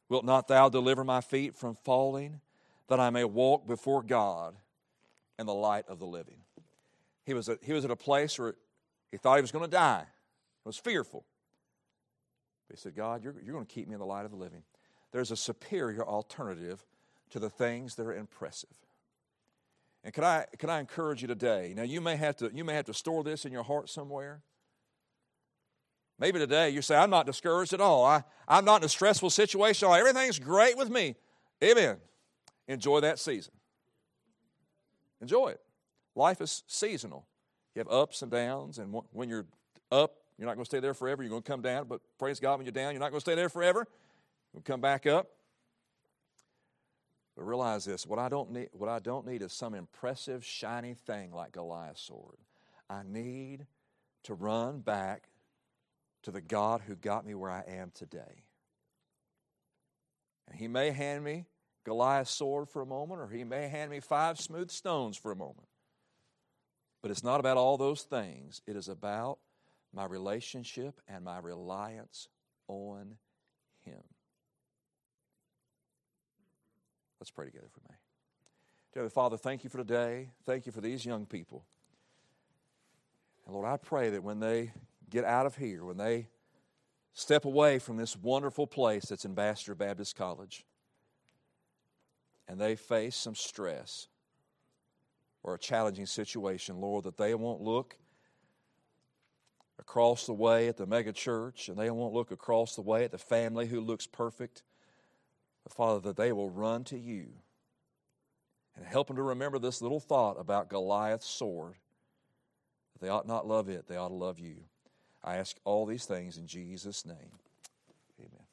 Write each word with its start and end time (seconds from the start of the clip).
Wilt 0.09 0.25
not 0.25 0.49
thou 0.49 0.69
deliver 0.69 1.05
my 1.05 1.21
feet 1.21 1.57
from 1.57 1.75
falling, 1.75 2.41
that 2.89 3.01
I 3.01 3.11
may 3.11 3.25
walk 3.25 3.67
before 3.67 4.03
God 4.03 4.55
in 5.39 5.47
the 5.47 5.55
light 5.55 5.87
of 5.89 5.99
the 5.99 6.07
living? 6.07 6.37
He 7.25 7.33
was 7.33 7.49
at, 7.49 7.59
he 7.63 7.73
was 7.73 7.85
at 7.85 7.91
a 7.91 7.97
place 7.97 8.39
where 8.39 8.55
he 9.11 9.17
thought 9.17 9.37
he 9.37 9.43
was 9.43 9.53
going 9.53 9.65
to 9.65 9.71
die. 9.71 10.05
He 10.05 10.69
was 10.69 10.77
fearful. 10.77 11.25
But 12.69 12.77
he 12.77 12.81
said, 12.81 12.95
God, 12.95 13.25
you're, 13.25 13.35
you're 13.43 13.55
going 13.55 13.67
to 13.67 13.73
keep 13.73 13.89
me 13.89 13.95
in 13.95 14.01
the 14.01 14.07
light 14.07 14.25
of 14.25 14.31
the 14.31 14.37
living. 14.37 14.63
There's 15.13 15.31
a 15.31 15.37
superior 15.37 16.05
alternative 16.05 16.85
to 17.31 17.39
the 17.39 17.51
things 17.51 17.95
that 17.95 18.07
are 18.07 18.15
impressive. 18.15 18.77
And 20.05 20.13
can 20.13 20.23
I, 20.23 20.45
can 20.59 20.69
I 20.69 20.81
encourage 20.81 21.23
you 21.23 21.29
today? 21.29 21.73
Now, 21.75 21.83
you 21.83 22.03
may, 22.03 22.17
have 22.17 22.37
to, 22.37 22.51
you 22.55 22.63
may 22.63 22.75
have 22.75 22.85
to 22.87 22.95
store 22.95 23.25
this 23.25 23.47
in 23.47 23.53
your 23.53 23.63
heart 23.63 23.89
somewhere. 23.89 24.43
Maybe 26.19 26.39
today 26.39 26.71
you 26.71 26.83
say, 26.83 26.95
I'm 26.95 27.11
not 27.11 27.27
discouraged 27.27 27.73
at 27.73 27.81
all. 27.81 28.05
I, 28.05 28.23
I'm 28.47 28.67
not 28.67 28.83
in 28.83 28.85
a 28.85 28.89
stressful 28.89 29.31
situation. 29.31 29.89
Everything's 29.91 30.39
great 30.39 30.77
with 30.77 30.91
me. 30.91 31.17
Amen. 31.63 31.97
Enjoy 32.69 33.01
that 33.01 33.19
season. 33.19 33.53
Enjoy 35.23 35.49
it. 35.49 35.61
Life 36.15 36.43
is 36.43 36.63
seasonal. 36.67 37.27
You 37.75 37.81
have 37.81 37.89
ups 37.89 38.23
and 38.23 38.31
downs, 38.31 38.79
and 38.79 38.95
when 39.11 39.29
you're 39.29 39.47
up, 39.91 40.15
you're 40.39 40.47
not 40.47 40.55
going 40.55 40.65
to 40.65 40.69
stay 40.69 40.81
there 40.81 40.95
forever. 40.95 41.23
You're 41.23 41.31
going 41.31 41.43
to 41.43 41.51
come 41.51 41.63
down, 41.63 41.87
but 41.89 42.01
praise 42.19 42.39
God, 42.39 42.59
when 42.59 42.67
you're 42.67 42.73
down, 42.73 42.93
you're 42.93 43.01
not 43.01 43.11
going 43.11 43.21
to 43.21 43.25
stay 43.25 43.35
there 43.35 43.49
forever. 43.49 43.87
You'll 44.53 44.63
come 44.63 44.81
back 44.81 45.07
up. 45.07 45.29
But 47.37 47.45
realize 47.45 47.85
this 47.85 48.07
what 48.07 48.19
I, 48.19 48.29
don't 48.29 48.51
need, 48.53 48.69
what 48.73 48.89
I 48.89 48.99
don't 48.99 49.27
need 49.27 49.43
is 49.43 49.53
some 49.53 49.75
impressive, 49.75 50.45
shiny 50.45 50.95
thing 50.95 51.33
like 51.33 51.53
Goliath's 51.53 52.03
sword. 52.03 52.37
I 52.89 53.03
need 53.05 53.67
to 54.25 54.35
run 54.35 54.81
back 54.81 55.29
to 56.23 56.31
the 56.31 56.41
God 56.41 56.83
who 56.87 56.95
got 56.95 57.27
me 57.27 57.35
where 57.35 57.51
I 57.51 57.65
am 57.67 57.91
today. 57.95 58.45
And 60.49 60.59
He 60.59 60.69
may 60.69 60.91
hand 60.91 61.25
me 61.25 61.47
Goliath's 61.85 62.31
sword 62.31 62.69
for 62.69 62.83
a 62.83 62.87
moment, 62.87 63.21
or 63.21 63.29
He 63.29 63.45
may 63.45 63.69
hand 63.69 63.91
me 63.91 64.01
five 64.01 64.41
smooth 64.41 64.71
stones 64.71 65.17
for 65.17 65.33
a 65.33 65.37
moment. 65.37 65.69
But 67.03 67.11
it's 67.11 67.25
not 67.25 67.41
about 67.41 67.57
all 67.57 67.77
those 67.77 68.03
things, 68.03 68.63
it 68.67 68.77
is 68.77 68.89
about 68.89 69.39
my 69.93 70.07
relationship 70.07 71.01
and 71.07 71.25
my 71.25 71.39
reliance 71.39 72.29
on 72.69 73.17
Him. 73.85 74.03
Let's 77.25 77.31
pray 77.31 77.47
together 77.47 77.69
for 77.73 77.81
me. 77.91 77.97
Dear 78.93 79.09
Father, 79.09 79.39
thank 79.39 79.65
you 79.65 79.71
for 79.71 79.79
today. 79.79 80.29
Thank 80.45 80.67
you 80.67 80.73
for 80.73 80.83
these 80.83 81.07
young 81.07 81.25
people. 81.25 81.65
And 83.47 83.55
Lord, 83.55 83.67
I 83.67 83.79
pray 83.79 84.11
that 84.11 84.23
when 84.23 84.41
they 84.41 84.73
get 85.09 85.25
out 85.25 85.47
of 85.47 85.57
here, 85.57 85.87
when 85.87 85.97
they 85.97 86.29
step 87.15 87.47
away 87.47 87.79
from 87.79 87.97
this 87.97 88.15
wonderful 88.15 88.67
place 88.67 89.07
that's 89.07 89.25
Ambassador 89.25 89.75
Baptist 89.75 90.17
College, 90.17 90.67
and 92.47 92.61
they 92.61 92.77
face 92.77 93.17
some 93.17 93.35
stress 93.35 94.07
or 95.43 95.55
a 95.55 95.59
challenging 95.59 96.05
situation, 96.05 96.79
Lord, 96.79 97.05
that 97.05 97.17
they 97.17 97.35
won't 97.35 97.63
look 97.63 97.97
across 99.79 100.27
the 100.27 100.35
way 100.35 100.69
at 100.69 100.77
the 100.77 100.85
mega 100.85 101.15
church 101.15 101.71
and 101.71 101.79
they 101.79 101.89
won't 101.89 102.13
look 102.13 102.31
across 102.31 102.75
the 102.75 102.83
way 102.83 103.03
at 103.03 103.13
the 103.13 103.17
family 103.17 103.67
who 103.67 103.81
looks 103.81 104.07
perfect 104.07 104.63
Father, 105.71 106.01
that 106.01 106.17
they 106.17 106.33
will 106.33 106.51
run 106.51 106.85
to 106.85 106.99
you 106.99 107.29
and 108.77 108.87
help 108.87 109.09
them 109.09 109.17
to 109.17 109.23
remember 109.23 109.59
this 109.59 109.81
little 109.81 110.01
thought 110.01 110.39
about 110.39 110.69
Goliath's 110.69 111.27
sword. 111.29 111.75
That 112.93 113.05
they 113.05 113.09
ought 113.09 113.27
not 113.27 113.47
love 113.47 113.69
it, 113.69 113.87
they 113.89 113.97
ought 113.97 114.09
to 114.09 114.15
love 114.15 114.39
you. 114.39 114.57
I 115.23 115.37
ask 115.37 115.57
all 115.65 115.87
these 115.87 116.05
things 116.05 116.37
in 116.37 116.47
Jesus' 116.47 117.07
name. 117.07 117.39